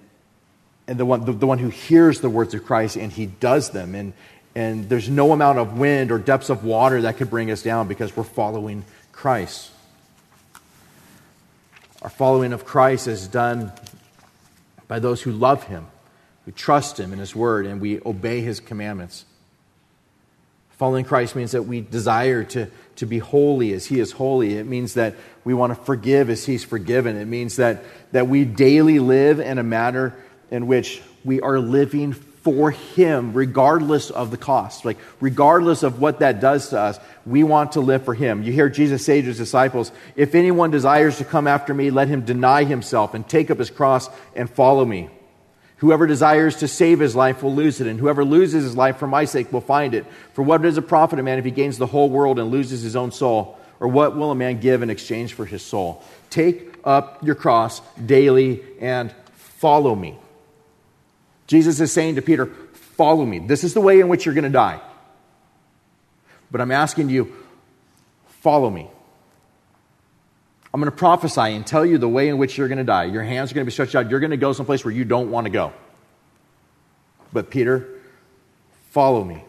and 0.86 0.98
the, 0.98 1.06
one, 1.06 1.24
the, 1.24 1.32
the 1.32 1.46
one 1.46 1.58
who 1.58 1.68
hears 1.68 2.20
the 2.20 2.28
words 2.28 2.54
of 2.54 2.64
Christ 2.64 2.96
and 2.96 3.10
he 3.10 3.26
does 3.26 3.70
them. 3.70 3.94
And, 3.94 4.12
and 4.54 4.88
there's 4.88 5.08
no 5.08 5.32
amount 5.32 5.58
of 5.58 5.78
wind 5.78 6.12
or 6.12 6.18
depths 6.18 6.50
of 6.50 6.62
water 6.64 7.02
that 7.02 7.16
could 7.16 7.30
bring 7.30 7.50
us 7.50 7.62
down 7.62 7.88
because 7.88 8.16
we're 8.16 8.24
following 8.24 8.84
Christ. 9.12 9.70
Our 12.06 12.10
following 12.10 12.52
of 12.52 12.64
Christ 12.64 13.08
is 13.08 13.26
done 13.26 13.72
by 14.86 15.00
those 15.00 15.22
who 15.22 15.32
love 15.32 15.64
him, 15.64 15.88
who 16.44 16.52
trust 16.52 17.00
him 17.00 17.12
in 17.12 17.18
his 17.18 17.34
word, 17.34 17.66
and 17.66 17.80
we 17.80 17.98
obey 18.06 18.42
his 18.42 18.60
commandments. 18.60 19.24
Following 20.76 21.04
Christ 21.04 21.34
means 21.34 21.50
that 21.50 21.64
we 21.64 21.80
desire 21.80 22.44
to, 22.44 22.70
to 22.94 23.06
be 23.06 23.18
holy 23.18 23.72
as 23.72 23.86
He 23.86 23.98
is 23.98 24.12
holy. 24.12 24.54
It 24.54 24.66
means 24.66 24.94
that 24.94 25.16
we 25.42 25.52
want 25.52 25.76
to 25.76 25.84
forgive 25.84 26.30
as 26.30 26.46
He's 26.46 26.62
forgiven. 26.62 27.16
It 27.16 27.24
means 27.24 27.56
that, 27.56 27.82
that 28.12 28.28
we 28.28 28.44
daily 28.44 29.00
live 29.00 29.40
in 29.40 29.58
a 29.58 29.64
manner 29.64 30.14
in 30.48 30.68
which 30.68 31.02
we 31.24 31.40
are 31.40 31.58
living 31.58 32.12
for 32.46 32.70
Him, 32.70 33.32
regardless 33.32 34.10
of 34.10 34.30
the 34.30 34.36
cost. 34.36 34.84
Like, 34.84 34.98
regardless 35.18 35.82
of 35.82 36.00
what 36.00 36.20
that 36.20 36.38
does 36.38 36.68
to 36.68 36.78
us, 36.78 37.00
we 37.26 37.42
want 37.42 37.72
to 37.72 37.80
live 37.80 38.04
for 38.04 38.14
Him. 38.14 38.44
You 38.44 38.52
hear 38.52 38.68
Jesus 38.68 39.04
say 39.04 39.20
to 39.20 39.26
His 39.26 39.36
disciples, 39.36 39.90
If 40.14 40.36
anyone 40.36 40.70
desires 40.70 41.18
to 41.18 41.24
come 41.24 41.48
after 41.48 41.74
me, 41.74 41.90
let 41.90 42.06
him 42.06 42.20
deny 42.20 42.62
himself 42.62 43.14
and 43.14 43.28
take 43.28 43.50
up 43.50 43.58
his 43.58 43.68
cross 43.68 44.08
and 44.36 44.48
follow 44.48 44.84
me. 44.84 45.10
Whoever 45.78 46.06
desires 46.06 46.58
to 46.58 46.68
save 46.68 47.00
his 47.00 47.16
life 47.16 47.42
will 47.42 47.52
lose 47.52 47.80
it, 47.80 47.88
and 47.88 47.98
whoever 47.98 48.24
loses 48.24 48.62
his 48.62 48.76
life 48.76 48.98
for 48.98 49.08
my 49.08 49.24
sake 49.24 49.52
will 49.52 49.60
find 49.60 49.92
it. 49.92 50.06
For 50.34 50.42
what 50.42 50.62
does 50.62 50.78
it 50.78 50.82
profit 50.82 51.18
a 51.18 51.24
man 51.24 51.40
if 51.40 51.44
he 51.44 51.50
gains 51.50 51.78
the 51.78 51.86
whole 51.86 52.08
world 52.08 52.38
and 52.38 52.52
loses 52.52 52.80
his 52.80 52.94
own 52.94 53.10
soul? 53.10 53.58
Or 53.80 53.88
what 53.88 54.16
will 54.16 54.30
a 54.30 54.36
man 54.36 54.60
give 54.60 54.82
in 54.82 54.90
exchange 54.90 55.34
for 55.34 55.46
his 55.46 55.62
soul? 55.62 56.04
Take 56.30 56.76
up 56.84 57.24
your 57.24 57.34
cross 57.34 57.82
daily 58.06 58.62
and 58.80 59.12
follow 59.34 59.96
me. 59.96 60.16
Jesus 61.46 61.80
is 61.80 61.92
saying 61.92 62.16
to 62.16 62.22
Peter, 62.22 62.46
Follow 62.96 63.26
me. 63.26 63.40
This 63.40 63.62
is 63.62 63.74
the 63.74 63.80
way 63.80 64.00
in 64.00 64.08
which 64.08 64.24
you're 64.24 64.34
going 64.34 64.44
to 64.44 64.50
die. 64.50 64.80
But 66.50 66.62
I'm 66.62 66.70
asking 66.70 67.10
you, 67.10 67.34
follow 68.40 68.70
me. 68.70 68.88
I'm 70.72 70.80
going 70.80 70.90
to 70.90 70.96
prophesy 70.96 71.40
and 71.40 71.66
tell 71.66 71.84
you 71.84 71.98
the 71.98 72.08
way 72.08 72.28
in 72.28 72.38
which 72.38 72.56
you're 72.56 72.68
going 72.68 72.78
to 72.78 72.84
die. 72.84 73.04
Your 73.04 73.22
hands 73.22 73.50
are 73.50 73.54
going 73.54 73.64
to 73.64 73.68
be 73.68 73.72
stretched 73.72 73.94
out. 73.94 74.08
You're 74.08 74.20
going 74.20 74.30
to 74.30 74.38
go 74.38 74.52
someplace 74.54 74.84
where 74.84 74.94
you 74.94 75.04
don't 75.04 75.30
want 75.30 75.44
to 75.44 75.50
go. 75.50 75.72
But 77.32 77.50
Peter, 77.50 77.86
follow 78.90 79.22
me. 79.22 79.44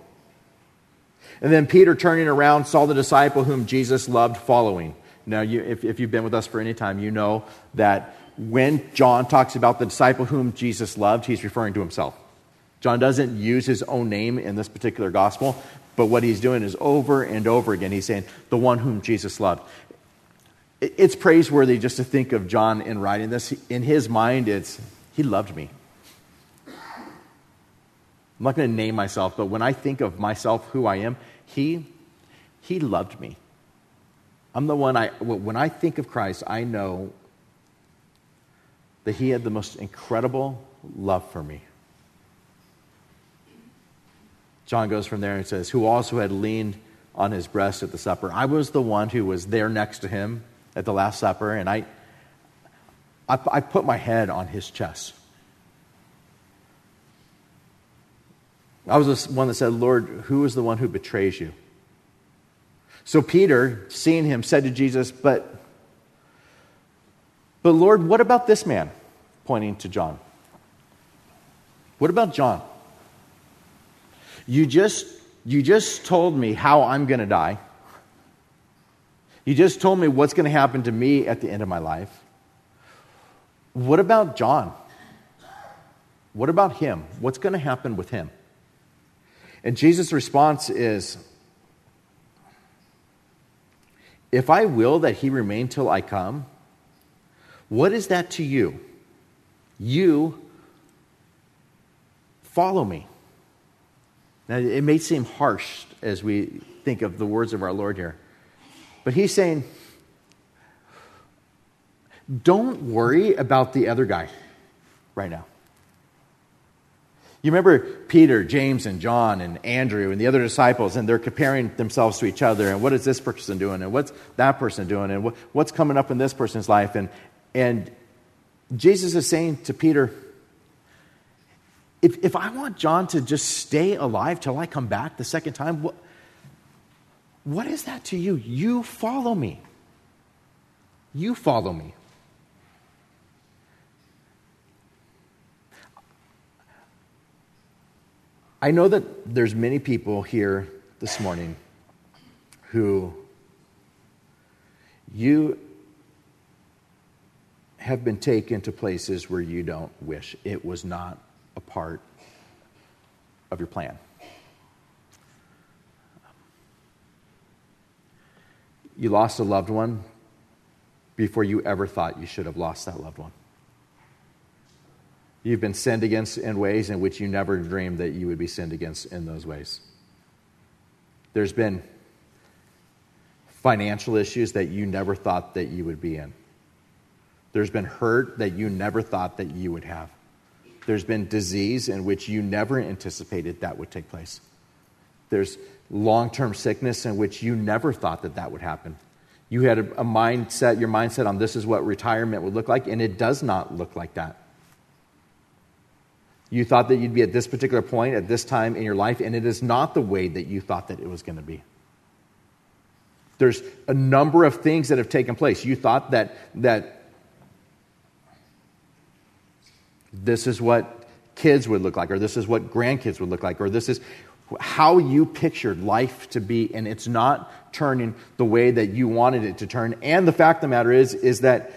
And 1.40 1.52
then 1.52 1.68
Peter, 1.68 1.96
turning 1.96 2.28
around, 2.28 2.66
saw 2.66 2.86
the 2.86 2.94
disciple 2.94 3.44
whom 3.44 3.66
Jesus 3.66 4.10
loved 4.10 4.38
following. 4.38 4.96
Now, 5.26 5.42
you, 5.42 5.62
if, 5.62 5.84
if 5.86 6.00
you've 6.00 6.12
been 6.12 6.24
with 6.24 6.34
us 6.34 6.48
for 6.48 6.60
any 6.60 6.74
time, 6.74 7.00
you 7.00 7.12
know 7.12 7.46
that 7.76 8.16
when 8.38 8.84
John 8.94 9.28
talks 9.28 9.56
about 9.56 9.80
the 9.80 9.86
disciple 9.86 10.26
whom 10.26 10.54
Jesus 10.54 10.98
loved, 10.98 11.26
he's 11.26 11.44
referring 11.44 11.74
to 11.74 11.80
himself. 11.80 12.16
John 12.80 13.00
doesn't 13.00 13.38
use 13.38 13.66
his 13.66 13.84
own 13.84 14.10
name 14.10 14.38
in 14.38 14.56
this 14.56 14.68
particular 14.68 15.10
gospel, 15.10 15.62
but 15.96 16.06
what 16.06 16.22
he's 16.22 16.40
doing 16.40 16.62
is 16.62 16.76
over 16.80 17.24
and 17.24 17.48
over 17.48 17.74
again, 17.74 17.92
he's 17.92 18.06
saying, 18.06 18.26
the 18.50 18.58
one 18.58 18.78
whom 18.78 19.02
Jesus 19.02 19.40
loved 19.40 19.64
it's 20.80 21.16
praiseworthy 21.16 21.78
just 21.78 21.98
to 21.98 22.04
think 22.04 22.34
of 22.34 22.48
John 22.48 22.82
in 22.82 23.00
writing 23.00 23.30
this. 23.30 23.52
In 23.70 23.84
his 23.84 24.08
mind, 24.10 24.48
it's, 24.48 24.80
he 25.16 25.24
loved 25.24 25.56
me. 25.56 25.70
I'm 26.68 28.44
not 28.44 28.56
going 28.56 28.70
to 28.70 28.76
name 28.76 28.96
myself, 28.96 29.36
but 29.36 29.48
when 29.48 29.64
I 29.64 29.74
think 29.74 30.02
of 30.02 30.20
myself, 30.20 30.68
who 30.70 30.86
I 30.86 30.98
am, 30.98 31.18
he, 31.48 31.88
he 32.62 32.80
loved 32.80 33.20
me. 33.20 33.38
I'm 34.54 34.68
the 34.68 34.76
one 34.76 34.96
I, 34.96 35.08
when 35.20 35.56
I 35.56 35.70
think 35.70 35.98
of 35.98 36.08
Christ, 36.08 36.44
I 36.46 36.64
know 36.64 37.12
that 39.08 39.16
he 39.16 39.30
had 39.30 39.42
the 39.46 39.50
most 39.50 39.78
incredible 39.78 40.62
love 40.98 41.32
for 41.32 41.42
me. 41.42 41.62
John 44.66 44.90
goes 44.90 45.08
from 45.08 45.22
there 45.22 45.38
and 45.38 45.48
says, 45.48 45.70
Who 45.70 45.86
also 45.86 46.20
had 46.20 46.30
leaned 46.30 46.76
on 47.16 47.32
his 47.32 47.48
breast 47.48 47.84
at 47.84 47.94
the 47.94 47.98
supper. 47.98 48.30
I 48.34 48.48
was 48.48 48.72
the 48.72 48.82
one 48.82 49.08
who 49.08 49.24
was 49.24 49.48
there 49.48 49.70
next 49.70 50.00
to 50.00 50.10
him 50.10 50.44
at 50.76 50.84
the 50.84 50.92
Last 50.92 51.22
Supper, 51.22 51.54
and 51.54 51.70
I, 51.70 51.86
I, 53.30 53.40
I 53.50 53.62
put 53.62 53.86
my 53.86 53.96
head 53.96 54.30
on 54.30 54.48
his 54.48 54.70
chest. 54.70 55.14
I 58.90 58.98
was 58.98 59.26
the 59.26 59.34
one 59.34 59.48
that 59.48 59.54
said, 59.54 59.72
Lord, 59.72 60.04
who 60.26 60.44
is 60.44 60.54
the 60.54 60.64
one 60.64 60.80
who 60.80 60.90
betrays 60.90 61.40
you? 61.40 61.54
So 63.06 63.22
Peter, 63.22 63.86
seeing 63.88 64.26
him, 64.26 64.44
said 64.44 64.66
to 64.66 64.70
Jesus, 64.70 65.14
But, 65.14 65.57
but 67.68 67.74
Lord, 67.74 68.02
what 68.02 68.22
about 68.22 68.48
this 68.48 68.66
man? 68.66 68.90
Pointing 69.44 69.76
to 69.80 69.90
John. 69.90 70.18
What 71.98 72.10
about 72.10 72.34
John? 72.34 72.62
You 74.48 74.66
just, 74.66 75.06
you 75.44 75.62
just 75.62 76.06
told 76.06 76.34
me 76.34 76.54
how 76.54 76.84
I'm 76.84 77.08
going 77.08 77.20
to 77.20 77.26
die. 77.26 77.60
You 79.44 79.54
just 79.54 79.82
told 79.82 80.00
me 80.00 80.08
what's 80.08 80.34
going 80.34 80.46
to 80.46 80.50
happen 80.50 80.84
to 80.84 80.94
me 80.94 81.28
at 81.28 81.42
the 81.42 81.50
end 81.50 81.62
of 81.62 81.68
my 81.68 81.80
life. 81.80 82.24
What 83.74 84.00
about 84.00 84.38
John? 84.38 84.74
What 86.32 86.48
about 86.48 86.78
him? 86.78 87.04
What's 87.20 87.38
going 87.38 87.52
to 87.52 87.60
happen 87.60 87.98
with 87.98 88.12
him? 88.12 88.30
And 89.62 89.76
Jesus' 89.76 90.14
response 90.14 90.70
is 90.70 91.18
If 94.32 94.50
I 94.50 94.64
will 94.64 95.00
that 95.00 95.18
he 95.18 95.30
remain 95.30 95.68
till 95.68 95.90
I 95.90 96.00
come, 96.00 96.46
what 97.70 97.92
is 97.92 98.08
that 98.08 98.32
to 98.32 98.44
you? 98.44 98.80
You 99.80 100.40
follow 102.44 102.84
me. 102.84 103.06
Now, 104.48 104.58
it 104.58 104.84
may 104.84 104.98
seem 104.98 105.26
harsh 105.26 105.86
as 106.02 106.24
we 106.24 106.62
think 106.84 107.02
of 107.02 107.18
the 107.18 107.26
words 107.26 107.54
of 107.54 107.62
our 107.62 107.74
Lord 107.74 107.98
here. 107.98 108.16
But 109.04 109.14
he's 109.14 109.34
saying, 109.34 109.64
don't 112.44 112.84
worry 112.84 113.36
about 113.36 113.74
the 113.74 113.90
other 113.90 114.06
guy 114.06 114.30
right 115.16 115.30
now. 115.30 115.46
You 117.42 117.52
remember 117.52 117.80
Peter, 117.80 118.44
James, 118.44 118.86
and 118.86 119.00
John, 119.00 119.42
and 119.42 119.64
Andrew, 119.64 120.12
and 120.12 120.20
the 120.20 120.28
other 120.28 120.42
disciples, 120.42 120.96
and 120.96 121.08
they're 121.08 121.20
comparing 121.20 121.74
themselves 121.76 122.18
to 122.20 122.26
each 122.26 122.42
other, 122.42 122.70
and 122.70 122.82
what 122.82 122.94
is 122.94 123.06
this 123.06 123.22
person 123.22 123.58
doing, 123.58 123.82
and 123.82 123.94
what's 123.94 124.12
that 124.38 124.60
person 124.60 124.88
doing, 124.88 125.12
and 125.12 125.34
what's 125.54 125.72
coming 125.72 125.96
up 125.98 126.10
in 126.10 126.18
this 126.18 126.34
person's 126.34 126.68
life. 126.68 126.96
And, 126.96 127.10
and 127.58 127.90
Jesus 128.76 129.16
is 129.16 129.28
saying 129.28 129.64
to 129.64 129.74
Peter, 129.74 130.14
if, 132.04 132.24
if 132.24 132.36
I 132.36 132.52
want 132.52 132.78
John 132.78 133.08
to 133.08 133.20
just 133.20 133.50
stay 133.50 133.96
alive 133.96 134.40
till 134.40 134.60
I 134.60 134.68
come 134.68 134.86
back 134.86 135.18
the 135.18 135.24
second 135.24 135.54
time, 135.54 135.82
what, 135.82 135.96
what 137.46 137.66
is 137.66 137.86
that 137.86 138.04
to 138.06 138.18
you? 138.18 138.36
You 138.36 138.84
follow 138.84 139.34
me. 139.34 139.60
You 141.16 141.34
follow 141.34 141.74
me. 141.74 141.96
I 148.62 148.70
know 148.70 148.88
that 148.88 149.34
there's 149.34 149.56
many 149.56 149.80
people 149.80 150.22
here 150.22 150.68
this 151.00 151.20
morning 151.20 151.56
who 152.70 153.16
you 155.12 155.58
have 157.88 158.04
been 158.04 158.18
taken 158.18 158.60
to 158.62 158.72
places 158.72 159.30
where 159.30 159.42
you 159.42 159.64
don't 159.64 159.92
wish 160.02 160.36
it 160.44 160.64
was 160.64 160.84
not 160.84 161.18
a 161.56 161.62
part 161.62 162.02
of 163.50 163.60
your 163.60 163.68
plan. 163.68 163.98
You 168.98 169.10
lost 169.10 169.40
a 169.40 169.44
loved 169.44 169.70
one 169.70 170.04
before 171.16 171.46
you 171.46 171.62
ever 171.62 171.88
thought 171.88 172.20
you 172.20 172.26
should 172.26 172.46
have 172.46 172.58
lost 172.58 172.88
that 172.88 173.00
loved 173.00 173.18
one. 173.18 173.32
You've 175.44 175.62
been 175.62 175.74
sinned 175.74 176.04
against 176.04 176.38
in 176.38 176.60
ways 176.60 176.90
in 176.90 177.00
which 177.00 177.22
you 177.22 177.28
never 177.30 177.58
dreamed 177.58 178.00
that 178.00 178.10
you 178.10 178.28
would 178.28 178.38
be 178.38 178.48
sinned 178.48 178.74
against 178.74 179.06
in 179.14 179.26
those 179.26 179.46
ways. 179.46 179.80
There's 181.32 181.54
been 181.54 181.82
financial 183.48 184.18
issues 184.18 184.52
that 184.54 184.66
you 184.66 184.86
never 184.86 185.16
thought 185.16 185.54
that 185.54 185.70
you 185.70 185.86
would 185.86 186.02
be 186.02 186.18
in. 186.18 186.34
There's 187.58 187.72
been 187.72 187.86
hurt 187.86 188.38
that 188.38 188.54
you 188.54 188.70
never 188.70 189.02
thought 189.02 189.38
that 189.38 189.48
you 189.48 189.72
would 189.72 189.84
have. 189.84 190.12
There's 190.86 191.04
been 191.04 191.28
disease 191.28 191.90
in 191.90 192.06
which 192.06 192.30
you 192.30 192.44
never 192.44 192.80
anticipated 192.80 193.62
that 193.62 193.80
would 193.80 193.90
take 193.90 194.10
place. 194.10 194.42
There's 195.32 195.58
long 195.90 196.30
term 196.30 196.54
sickness 196.54 197.08
in 197.08 197.18
which 197.18 197.42
you 197.42 197.56
never 197.56 197.92
thought 197.92 198.22
that 198.22 198.36
that 198.36 198.52
would 198.52 198.62
happen. 198.62 198.96
You 199.50 199.64
had 199.64 199.80
a, 199.80 200.02
a 200.02 200.06
mindset, 200.06 200.80
your 200.80 200.88
mindset 200.88 201.26
on 201.26 201.40
this 201.40 201.56
is 201.56 201.66
what 201.66 201.84
retirement 201.84 202.44
would 202.44 202.54
look 202.54 202.68
like, 202.68 202.86
and 202.86 203.02
it 203.02 203.18
does 203.18 203.42
not 203.42 203.76
look 203.76 203.96
like 203.96 204.14
that. 204.14 204.38
You 206.52 206.64
thought 206.64 206.90
that 206.90 206.98
you'd 206.98 207.16
be 207.16 207.24
at 207.24 207.34
this 207.34 207.48
particular 207.48 207.82
point 207.82 208.14
at 208.14 208.28
this 208.28 208.46
time 208.46 208.76
in 208.76 208.84
your 208.84 208.94
life, 208.94 209.20
and 209.20 209.36
it 209.36 209.48
is 209.48 209.64
not 209.64 209.96
the 209.96 210.02
way 210.02 210.28
that 210.28 210.46
you 210.46 210.62
thought 210.62 210.90
that 210.90 211.00
it 211.00 211.10
was 211.10 211.24
going 211.24 211.38
to 211.38 211.42
be. 211.42 211.64
There's 213.40 213.64
a 213.88 213.96
number 213.96 214.44
of 214.44 214.62
things 214.62 214.90
that 214.90 215.00
have 215.00 215.10
taken 215.10 215.34
place. 215.34 215.66
You 215.66 215.76
thought 215.76 216.12
that, 216.12 216.38
that 216.62 216.97
this 220.24 220.48
is 220.48 220.62
what 220.62 221.08
kids 221.36 221.68
would 221.68 221.82
look 221.82 221.96
like, 221.96 222.12
or 222.12 222.20
this 222.20 222.38
is 222.38 222.48
what 222.48 222.72
grandkids 222.72 223.20
would 223.20 223.30
look 223.30 223.44
like, 223.44 223.62
or 223.62 223.70
this 223.70 223.90
is 223.90 224.02
how 224.60 224.98
you 224.98 225.26
pictured 225.26 225.84
life 225.84 226.30
to 226.30 226.40
be, 226.40 226.74
and 226.74 226.88
it's 226.88 227.08
not 227.08 227.74
turning 227.74 228.16
the 228.38 228.46
way 228.46 228.72
that 228.72 228.88
you 228.88 229.08
wanted 229.08 229.44
it 229.44 229.58
to 229.58 229.68
turn. 229.68 229.96
And 230.02 230.28
the 230.28 230.32
fact 230.32 230.58
of 230.58 230.62
the 230.62 230.68
matter 230.70 230.92
is, 230.92 231.14
is 231.14 231.42
that 231.42 231.72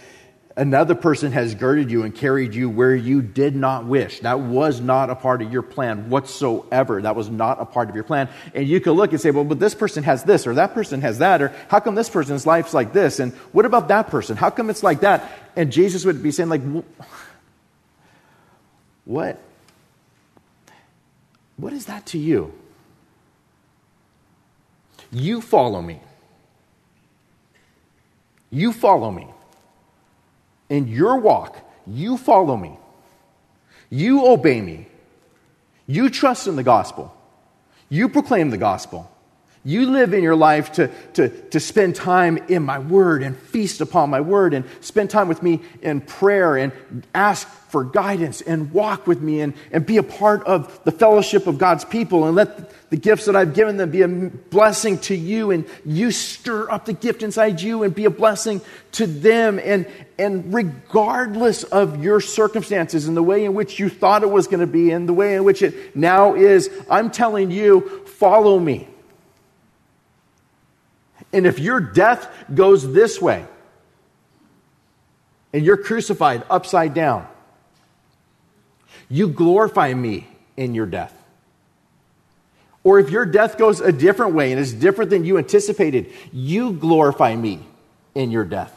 another 0.57 0.95
person 0.95 1.33
has 1.33 1.55
girded 1.55 1.91
you 1.91 2.03
and 2.03 2.15
carried 2.15 2.55
you 2.55 2.71
where 2.71 2.95
you 2.95 3.23
did 3.23 3.57
not 3.57 3.87
wish. 3.87 4.21
That 4.21 4.41
was 4.41 4.81
not 4.81 5.11
a 5.11 5.15
part 5.15 5.43
of 5.43 5.53
your 5.53 5.63
plan 5.63 6.11
whatsoever. 6.11 7.03
That 7.03 7.17
was 7.17 7.29
not 7.29 7.61
a 7.61 7.65
part 7.65 7.89
of 7.89 7.95
your 7.95 8.05
plan. 8.05 8.29
And 8.55 8.69
you 8.69 8.81
could 8.81 8.93
look 8.93 9.13
and 9.13 9.21
say, 9.21 9.31
well, 9.31 9.45
but 9.45 9.59
this 9.59 9.75
person 9.75 10.05
has 10.05 10.23
this, 10.23 10.47
or 10.47 10.55
that 10.55 10.75
person 10.75 11.01
has 11.01 11.19
that, 11.19 11.43
or 11.43 11.53
how 11.69 11.81
come 11.81 11.95
this 11.95 12.11
person's 12.11 12.47
life's 12.47 12.75
like 12.75 12.93
this? 12.93 13.21
And 13.21 13.33
what 13.53 13.65
about 13.65 13.89
that 13.89 14.09
person? 14.09 14.37
How 14.37 14.51
come 14.51 14.71
it's 14.71 14.83
like 14.83 15.01
that? 15.01 15.31
And 15.57 15.73
Jesus 15.73 16.05
would 16.05 16.23
be 16.23 16.31
saying, 16.31 16.49
like, 16.49 16.63
what? 19.11 19.41
What 21.57 21.73
is 21.73 21.87
that 21.87 22.07
to 22.07 22.19
you? 22.19 22.55
You 25.11 25.41
follow 25.41 25.83
me. 25.83 26.01
You 28.51 28.73
follow 28.73 29.11
me. 29.11 29.27
In 30.69 30.87
your 30.87 31.17
walk, 31.17 31.59
you 31.89 32.17
follow 32.17 32.57
me. 32.57 32.79
You 33.91 34.27
obey 34.27 34.61
me. 34.61 34.87
You 35.89 36.09
trust 36.09 36.47
in 36.47 36.55
the 36.55 36.63
gospel. 36.63 37.13
You 37.89 38.09
proclaim 38.09 38.51
the 38.51 38.59
gospel. 38.59 39.11
You 39.63 39.91
live 39.91 40.15
in 40.15 40.23
your 40.23 40.37
life 40.37 40.73
to, 40.73 40.89
to, 41.15 41.29
to 41.29 41.61
spend 41.61 41.95
time 41.95 42.39
in 42.49 42.63
my 42.63 42.79
word 42.79 43.23
and 43.23 43.37
feast 43.37 43.83
upon 43.83 44.09
my 44.09 44.23
word 44.23 44.55
and 44.55 44.65
spend 44.81 45.11
time 45.11 45.29
with 45.29 45.43
me 45.43 45.61
in 45.83 46.01
prayer 46.01 46.57
and 46.57 46.73
ask 47.15 47.47
for 47.69 47.85
guidance 47.85 48.41
and 48.41 48.73
walk 48.73 49.07
with 49.07 49.21
me 49.21 49.43
and, 49.43 49.53
and 49.71 49.85
be 49.85 49.99
a 49.99 50.03
part 50.03 50.43
of 50.45 50.83
the 50.85 50.91
fellowship 50.91 51.47
of 51.47 51.59
God's 51.59 51.85
people 51.85 52.25
and 52.25 52.35
let 52.35 52.89
the 52.89 52.97
gifts 52.97 53.27
that 53.27 53.37
I've 53.37 53.53
given 53.53 53.77
them 53.77 53.91
be 53.91 54.01
a 54.01 54.09
blessing 54.09 54.99
to 55.01 55.15
you 55.15 55.51
and 55.51 55.67
you 55.85 56.11
stir 56.11 56.71
up 56.71 56.87
the 56.87 56.95
gift 56.95 57.23
inside 57.23 57.61
you 57.61 57.83
and 57.83 57.95
be 57.95 58.07
a 58.07 58.11
blessing 58.11 58.63
to 58.93 59.07
them. 59.07 59.61
And, 59.63 59.87
and 60.19 60.55
regardless 60.55 61.65
of 61.65 62.03
your 62.03 62.23
circumstances 62.23 63.07
and 63.07 63.17
the 63.17 63.23
way 63.23 63.45
in 63.45 63.53
which 63.53 63.79
you 63.79 63.91
thought 63.91 64.23
it 64.23 64.31
was 64.31 64.47
going 64.47 64.61
to 64.61 64.67
be 64.67 64.91
and 64.91 65.07
the 65.07 65.13
way 65.13 65.37
in 65.37 65.45
which 65.45 65.61
it 65.61 65.95
now 65.95 66.35
is, 66.35 66.71
I'm 66.91 67.11
telling 67.11 67.51
you, 67.51 68.07
follow 68.07 68.59
me. 68.59 68.89
And 71.33 71.47
if 71.47 71.59
your 71.59 71.81
death 71.81 72.29
goes 72.55 72.93
this 72.93 73.21
way, 73.21 73.45
and 75.53 75.65
you're 75.65 75.77
crucified 75.77 76.45
upside 76.49 76.95
down, 76.95 77.27
you 79.09 79.29
glorify 79.29 79.93
me 79.93 80.29
in 80.57 80.75
your 80.75 80.87
death. 80.87 81.15
Or 82.83 82.99
if 82.99 83.11
your 83.11 83.27
death 83.27 83.59
goes 83.59 83.81
a 83.81 83.93
different 83.93 84.35
way 84.35 84.53
and 84.53 84.61
is 84.61 84.73
different 84.73 85.11
than 85.11 85.25
you 85.25 85.39
anticipated, 85.39 86.13
you 86.33 86.73
glorify 86.73 87.37
me 87.37 87.61
in 88.15 88.31
your 88.31 88.45
death. 88.45 88.77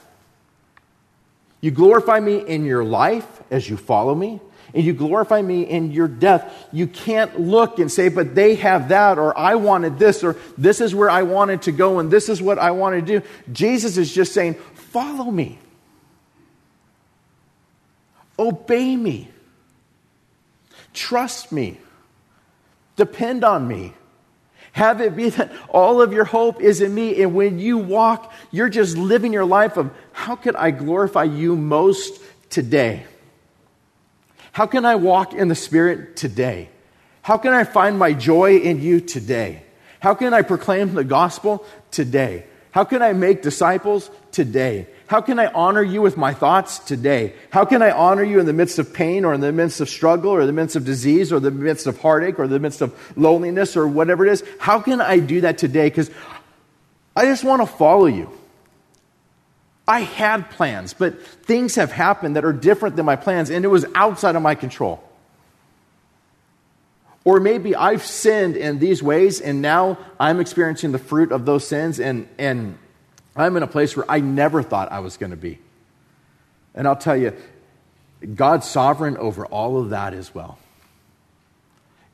You 1.62 1.72
glorify 1.72 2.20
me 2.20 2.40
in 2.40 2.66
your 2.66 2.84
life 2.84 3.42
as 3.50 3.70
you 3.70 3.78
follow 3.78 4.14
me, 4.14 4.42
and 4.74 4.84
you 4.84 4.94
glorify 4.94 5.42
me 5.42 5.64
in 5.64 5.92
your 5.92 6.08
death, 6.08 6.68
you 6.72 6.88
can't 6.88 7.40
look 7.40 7.80
and 7.80 7.92
say, 7.92 8.10
but 8.10 8.34
they 8.34 8.56
have 8.56 8.90
that, 8.90 9.20
or 9.20 9.38
I 9.38 9.56
wanted 9.56 10.00
this, 10.00 10.24
or 10.24 10.36
this 10.58 10.82
is 10.82 10.96
where 10.96 11.10
I 11.10 11.24
wanted 11.24 11.64
to 11.64 11.72
go, 11.72 12.00
and 12.00 12.10
this 12.10 12.30
is 12.30 12.42
what 12.42 12.58
I 12.58 12.72
want 12.72 12.96
to 12.96 13.02
do. 13.02 13.26
Jesus 13.52 13.98
is 13.98 14.12
just 14.12 14.34
saying, 14.34 14.56
follow 14.74 15.30
me, 15.30 15.60
obey 18.40 18.96
me, 18.96 19.30
trust 20.94 21.52
me, 21.52 21.80
depend 22.96 23.44
on 23.44 23.68
me. 23.68 23.94
Have 24.72 25.02
it 25.02 25.16
be 25.16 25.30
that 25.30 25.52
all 25.70 26.02
of 26.02 26.14
your 26.14 26.26
hope 26.26 26.60
is 26.60 26.82
in 26.82 26.96
me. 26.96 27.22
And 27.22 27.36
when 27.36 27.60
you 27.60 27.78
walk, 27.78 28.34
you're 28.50 28.70
just 28.70 28.98
living 28.98 29.32
your 29.32 29.46
life 29.46 29.78
of 29.78 29.92
how 30.14 30.36
could 30.36 30.56
I 30.56 30.72
glorify 30.72 31.26
you 31.26 31.56
most 31.56 32.20
today? 32.50 33.06
How 34.54 34.68
can 34.68 34.86
I 34.86 34.96
walk 34.96 35.34
in 35.34 35.48
the 35.48 35.56
Spirit 35.56 36.16
today? 36.16 36.70
How 37.24 37.38
can 37.38 37.54
I 37.54 37.64
find 37.64 37.98
my 37.98 38.14
joy 38.14 38.58
in 38.58 38.82
you 38.82 39.02
today? 39.02 39.64
How 40.00 40.14
can 40.14 40.32
I 40.34 40.44
proclaim 40.44 40.94
the 40.94 41.04
gospel 41.04 41.66
today? 41.90 42.46
How 42.70 42.84
can 42.84 43.02
I 43.02 43.14
make 43.14 43.42
disciples 43.42 44.12
today? 44.32 44.88
How 45.08 45.22
can 45.22 45.40
I 45.40 45.48
honor 45.48 45.82
you 45.82 46.04
with 46.04 46.18
my 46.18 46.36
thoughts 46.36 46.78
today? 46.80 47.34
How 47.50 47.66
can 47.66 47.82
I 47.82 47.92
honor 47.92 48.24
you 48.24 48.40
in 48.40 48.46
the 48.46 48.54
midst 48.54 48.78
of 48.78 48.94
pain 48.94 49.26
or 49.26 49.34
in 49.34 49.42
the 49.42 49.52
midst 49.52 49.82
of 49.82 49.90
struggle 49.90 50.32
or 50.32 50.46
the 50.46 50.54
midst 50.54 50.76
of 50.76 50.86
disease 50.86 51.32
or 51.32 51.40
the 51.40 51.52
midst 51.52 51.88
of 51.88 52.00
heartache 52.00 52.38
or 52.38 52.48
the 52.48 52.60
midst 52.60 52.82
of 52.82 52.94
loneliness 53.18 53.76
or 53.76 53.88
whatever 53.88 54.26
it 54.26 54.32
is? 54.32 54.44
How 54.60 54.80
can 54.80 55.02
I 55.02 55.18
do 55.18 55.42
that 55.42 55.58
today? 55.58 55.88
Because 55.88 56.12
I 57.16 57.26
just 57.26 57.44
want 57.44 57.64
to 57.64 57.68
follow 57.68 58.06
you. 58.06 58.32
I 59.88 60.02
had 60.02 60.50
plans, 60.50 60.94
but 60.94 61.22
things 61.22 61.76
have 61.76 61.92
happened 61.92 62.36
that 62.36 62.46
are 62.46 62.54
different 62.54 62.96
than 62.96 63.06
my 63.06 63.16
plans, 63.16 63.50
and 63.50 63.66
it 63.66 63.68
was 63.68 63.86
outside 63.96 64.36
of 64.36 64.42
my 64.42 64.56
control. 64.56 65.04
Or 67.26 67.40
maybe 67.40 67.76
I've 67.76 68.04
sinned 68.04 68.56
in 68.56 68.80
these 68.80 69.04
ways, 69.04 69.42
and 69.42 69.62
now 69.62 69.98
I'm 70.20 70.40
experiencing 70.40 70.92
the 70.92 71.00
fruit 71.00 71.32
of 71.32 71.46
those 71.46 71.68
sins, 71.68 72.00
and, 72.00 72.28
and 72.38 72.78
I'm 73.36 73.58
in 73.58 73.64
a 73.64 73.68
place 73.68 73.96
where 73.96 74.10
I 74.10 74.20
never 74.20 74.64
thought 74.64 74.92
I 74.92 75.00
was 75.00 75.18
going 75.18 75.32
to 75.32 75.38
be. 75.38 75.60
And 76.76 76.88
I'll 76.88 76.96
tell 76.96 77.18
you, 77.18 77.34
God's 78.36 78.68
sovereign 78.68 79.18
over 79.18 79.46
all 79.46 79.80
of 79.80 79.90
that 79.90 80.14
as 80.14 80.34
well. 80.34 80.58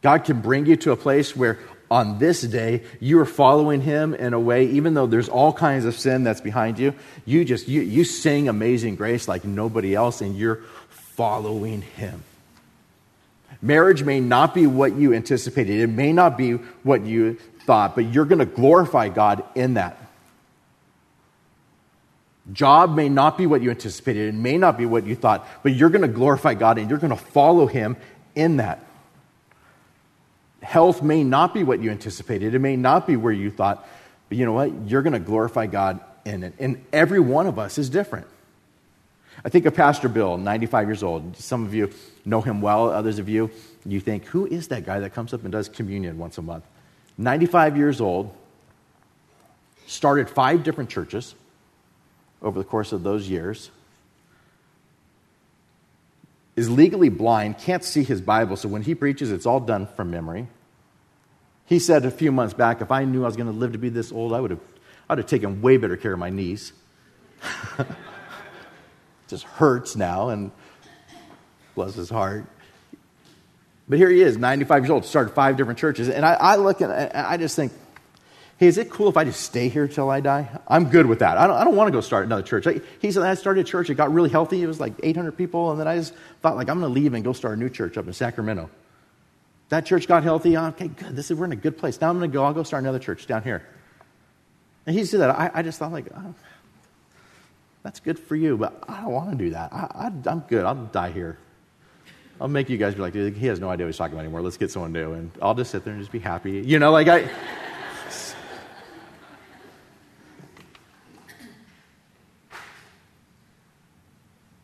God 0.01 0.23
can 0.23 0.41
bring 0.41 0.65
you 0.65 0.75
to 0.77 0.91
a 0.91 0.95
place 0.95 1.35
where 1.35 1.59
on 1.91 2.19
this 2.19 2.41
day 2.41 2.83
you 2.99 3.19
are 3.19 3.25
following 3.25 3.81
him 3.81 4.13
in 4.13 4.33
a 4.33 4.39
way 4.39 4.65
even 4.67 4.93
though 4.93 5.07
there's 5.07 5.29
all 5.29 5.51
kinds 5.51 5.85
of 5.85 5.97
sin 5.97 6.23
that's 6.23 6.41
behind 6.41 6.77
you 6.77 6.93
you 7.25 7.43
just 7.43 7.67
you, 7.67 7.81
you 7.81 8.03
sing 8.03 8.47
amazing 8.47 8.95
grace 8.95 9.27
like 9.27 9.43
nobody 9.43 9.95
else 9.95 10.21
and 10.21 10.37
you're 10.37 10.61
following 10.89 11.81
him. 11.81 12.23
Marriage 13.61 14.03
may 14.03 14.19
not 14.19 14.53
be 14.53 14.67
what 14.67 14.95
you 14.95 15.13
anticipated. 15.13 15.81
It 15.81 15.87
may 15.87 16.13
not 16.13 16.37
be 16.37 16.53
what 16.53 17.03
you 17.03 17.37
thought 17.65 17.95
but 17.95 18.05
you're 18.05 18.25
going 18.25 18.39
to 18.39 18.45
glorify 18.45 19.09
god 19.09 19.43
in 19.55 19.73
that. 19.75 19.97
Job 22.51 22.95
may 22.95 23.09
not 23.09 23.37
be 23.37 23.45
what 23.45 23.61
you 23.61 23.69
anticipated. 23.69 24.33
It 24.33 24.37
may 24.37 24.57
not 24.57 24.77
be 24.77 24.85
what 24.85 25.05
you 25.05 25.15
thought 25.15 25.47
but 25.63 25.73
you're 25.73 25.89
going 25.89 26.03
to 26.03 26.07
glorify 26.07 26.53
god 26.53 26.77
and 26.77 26.89
you're 26.89 26.99
going 26.99 27.09
to 27.09 27.23
follow 27.23 27.65
him 27.65 27.97
in 28.35 28.57
that 28.57 28.83
health 30.61 31.01
may 31.01 31.23
not 31.23 31.53
be 31.53 31.63
what 31.63 31.81
you 31.81 31.91
anticipated, 31.91 32.53
it 32.53 32.59
may 32.59 32.75
not 32.75 33.07
be 33.07 33.15
where 33.15 33.33
you 33.33 33.49
thought, 33.49 33.87
but 34.27 34.37
you 34.37 34.45
know 34.45 34.53
what? 34.53 34.71
You're 34.87 35.01
going 35.01 35.13
to 35.13 35.19
glorify 35.19 35.67
God 35.67 35.99
in 36.25 36.43
it. 36.43 36.53
And 36.59 36.83
every 36.93 37.19
one 37.19 37.47
of 37.47 37.57
us 37.57 37.77
is 37.77 37.89
different. 37.89 38.27
I 39.43 39.49
think 39.49 39.65
of 39.65 39.73
Pastor 39.73 40.09
Bill, 40.09 40.37
95 40.37 40.87
years 40.87 41.03
old. 41.03 41.37
Some 41.37 41.65
of 41.65 41.73
you 41.73 41.91
know 42.25 42.41
him 42.41 42.61
well, 42.61 42.89
others 42.89 43.19
of 43.19 43.29
you, 43.29 43.49
you 43.85 43.99
think, 43.99 44.25
who 44.25 44.45
is 44.45 44.67
that 44.67 44.85
guy 44.85 44.99
that 44.99 45.13
comes 45.13 45.33
up 45.33 45.43
and 45.43 45.51
does 45.51 45.69
communion 45.69 46.17
once 46.17 46.37
a 46.37 46.41
month? 46.41 46.65
95 47.17 47.77
years 47.77 48.01
old, 48.01 48.35
started 49.87 50.29
five 50.29 50.63
different 50.63 50.89
churches 50.89 51.35
over 52.41 52.59
the 52.59 52.65
course 52.65 52.91
of 52.91 53.03
those 53.03 53.29
years 53.29 53.71
is 56.59 56.69
legally 56.69 57.07
blind, 57.07 57.57
can't 57.57 57.85
see 57.85 58.03
his 58.03 58.19
Bible, 58.19 58.57
so 58.57 58.67
when 58.67 58.81
he 58.81 58.93
preaches, 58.93 59.31
it's 59.31 59.45
all 59.45 59.61
done 59.61 59.87
from 59.87 60.11
memory. 60.11 60.47
He 61.65 61.79
said 61.79 62.03
a 62.03 62.11
few 62.11 62.33
months 62.33 62.53
back, 62.53 62.81
if 62.81 62.91
I 62.91 63.05
knew 63.05 63.23
I 63.23 63.27
was 63.27 63.37
going 63.37 63.47
to 63.47 63.57
live 63.57 63.71
to 63.71 63.77
be 63.77 63.87
this 63.87 64.11
old, 64.11 64.33
I 64.33 64.41
would 64.41 64.51
have, 64.51 64.59
I'd 65.09 65.19
have 65.19 65.27
taken 65.27 65.61
way 65.61 65.77
better 65.77 65.95
care 65.95 66.11
of 66.11 66.19
my 66.19 66.29
knees. 66.29 66.73
just 69.29 69.45
hurts 69.45 69.95
now, 69.95 70.29
and 70.29 70.51
bless 71.75 71.95
his 71.95 72.09
heart. 72.09 72.45
But 73.87 73.97
here 73.97 74.09
he 74.09 74.21
is, 74.21 74.37
95 74.37 74.83
years 74.83 74.91
old, 74.91 75.05
started 75.05 75.33
five 75.33 75.55
different 75.55 75.79
churches. 75.79 76.09
And 76.09 76.25
I, 76.25 76.33
I 76.33 76.55
look 76.57 76.81
at 76.81 77.15
I 77.15 77.37
just 77.37 77.55
think, 77.55 77.71
Hey, 78.59 78.67
is 78.67 78.77
it 78.77 78.89
cool 78.89 79.07
if 79.07 79.15
I 79.15 79.23
just 79.23 79.39
stay 79.39 79.69
here 79.69 79.87
till 79.87 80.09
I 80.09 80.19
die? 80.19 80.49
I'm 80.67 80.89
good 80.89 81.05
with 81.05 81.19
that. 81.19 81.37
I 81.37 81.47
don't, 81.47 81.55
I 81.55 81.63
don't 81.63 81.77
want 81.77 81.87
to 81.87 81.93
go 81.93 82.01
start 82.01 82.25
another 82.25 82.41
church. 82.41 82.67
I, 82.67 82.81
he 82.99 83.09
said, 83.09 83.23
I 83.23 83.33
started 83.35 83.61
a 83.61 83.63
church. 83.63 83.89
It 83.89 83.95
got 83.95 84.11
really 84.11 84.29
healthy. 84.29 84.61
It 84.61 84.67
was 84.67 84.81
like 84.81 84.95
800 85.01 85.31
people. 85.31 85.71
And 85.71 85.79
then 85.79 85.87
I 85.87 85.95
just 85.95 86.13
thought, 86.41 86.57
like, 86.57 86.67
I'm 86.67 86.77
going 86.81 86.93
to 86.93 86.93
leave 86.93 87.13
and 87.13 87.23
go 87.23 87.31
start 87.31 87.55
a 87.55 87.59
new 87.59 87.69
church 87.69 87.97
up 87.97 88.05
in 88.05 88.11
Sacramento. 88.11 88.69
That 89.69 89.85
church 89.85 90.09
got 90.09 90.23
healthy. 90.23 90.57
Okay, 90.57 90.89
good. 90.89 91.15
This 91.15 91.31
is, 91.31 91.37
we're 91.37 91.45
in 91.45 91.53
a 91.53 91.55
good 91.55 91.77
place. 91.77 92.01
Now 92.01 92.09
I'm 92.09 92.19
going 92.19 92.29
to 92.29 92.33
go. 92.33 92.43
I'll 92.43 92.53
go 92.53 92.63
start 92.63 92.83
another 92.83 92.99
church 92.99 93.27
down 93.27 93.43
here. 93.43 93.65
And 94.85 94.93
he 94.93 95.05
said 95.05 95.21
that. 95.21 95.29
I, 95.29 95.51
I 95.53 95.61
just 95.61 95.79
thought, 95.79 95.93
like, 95.93 96.07
oh, 96.13 96.35
that's 97.83 98.01
good 98.01 98.19
for 98.19 98.35
you, 98.35 98.57
but 98.57 98.83
I 98.89 98.99
don't 98.99 99.13
want 99.13 99.31
to 99.31 99.37
do 99.37 99.51
that. 99.51 99.71
I, 99.71 100.11
I'm 100.25 100.41
good. 100.41 100.65
I'll 100.65 100.75
die 100.87 101.11
here. 101.11 101.37
I'll 102.41 102.49
make 102.49 102.69
you 102.69 102.77
guys 102.77 102.93
be 102.93 102.99
like, 102.99 103.13
he 103.13 103.45
has 103.45 103.61
no 103.61 103.69
idea 103.69 103.85
what 103.85 103.91
he's 103.91 103.97
talking 103.97 104.15
about 104.15 104.23
anymore. 104.23 104.41
Let's 104.41 104.57
get 104.57 104.69
someone 104.69 104.91
new. 104.91 105.13
And 105.13 105.31
I'll 105.41 105.55
just 105.55 105.71
sit 105.71 105.85
there 105.85 105.93
and 105.93 106.01
just 106.01 106.11
be 106.11 106.19
happy. 106.19 106.59
You 106.59 106.77
know, 106.77 106.91
like 106.91 107.07
I. 107.07 107.29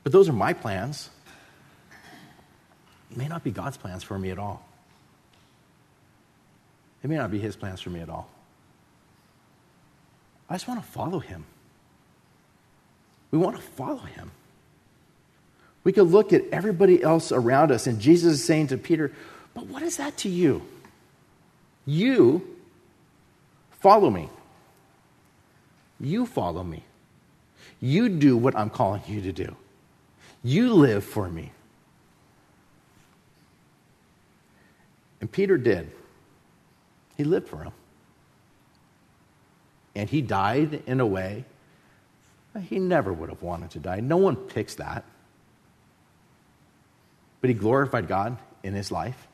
But 0.06 0.12
those 0.12 0.30
are 0.30 0.34
my 0.34 0.54
plans. 0.54 1.10
It 3.10 3.18
may 3.18 3.28
not 3.28 3.44
be 3.44 3.50
God's 3.50 3.76
plans 3.76 4.04
for 4.04 4.20
me 4.20 4.30
at 4.30 4.38
all. 4.38 4.64
It 7.04 7.10
may 7.10 7.16
not 7.16 7.32
be 7.32 7.40
His 7.40 7.56
plans 7.56 7.82
for 7.82 7.90
me 7.90 8.02
at 8.02 8.10
all. 8.10 8.30
I 10.48 10.54
just 10.54 10.68
want 10.68 10.80
to 10.80 10.86
follow 10.88 11.18
Him. 11.18 11.44
We 13.32 13.40
want 13.40 13.56
to 13.56 13.62
follow 13.64 13.98
Him. 13.98 14.30
We 15.84 15.92
could 15.92 16.12
look 16.12 16.34
at 16.34 16.44
everybody 16.52 17.02
else 17.02 17.32
around 17.32 17.72
us, 17.72 17.88
and 17.88 18.00
Jesus 18.00 18.34
is 18.34 18.44
saying 18.44 18.68
to 18.68 18.78
Peter, 18.78 19.12
But 19.56 19.66
what 19.66 19.82
is 19.82 19.98
that 19.98 20.18
to 20.18 20.30
you? 20.30 20.62
You 21.88 22.48
follow 23.72 24.12
me. 24.12 24.30
You 26.00 26.28
follow 26.28 26.64
me. 26.64 26.84
You 27.82 28.08
do 28.08 28.38
what 28.38 28.56
I'm 28.56 28.70
calling 28.70 29.02
you 29.08 29.22
to 29.22 29.32
do. 29.32 29.56
You 30.46 30.76
live 30.76 31.04
for 31.04 31.28
me. 31.28 31.52
And 35.20 35.32
Peter 35.32 35.58
did. 35.58 35.90
He 37.18 37.24
lived 37.24 37.48
for 37.48 37.64
him. 37.64 37.72
And 39.96 40.08
he 40.08 40.22
died 40.22 40.84
in 40.86 41.00
a 41.00 41.06
way 41.06 41.46
he 42.62 42.78
never 42.78 43.12
would 43.12 43.30
have 43.30 43.42
wanted 43.42 43.72
to 43.72 43.80
die. 43.80 44.02
No 44.02 44.18
one 44.18 44.36
picks 44.36 44.76
that. 44.76 45.04
But 47.42 47.50
he 47.50 47.56
glorified 47.56 48.08
God 48.08 48.38
in 48.62 48.76
his 48.76 48.92
life, 48.92 49.28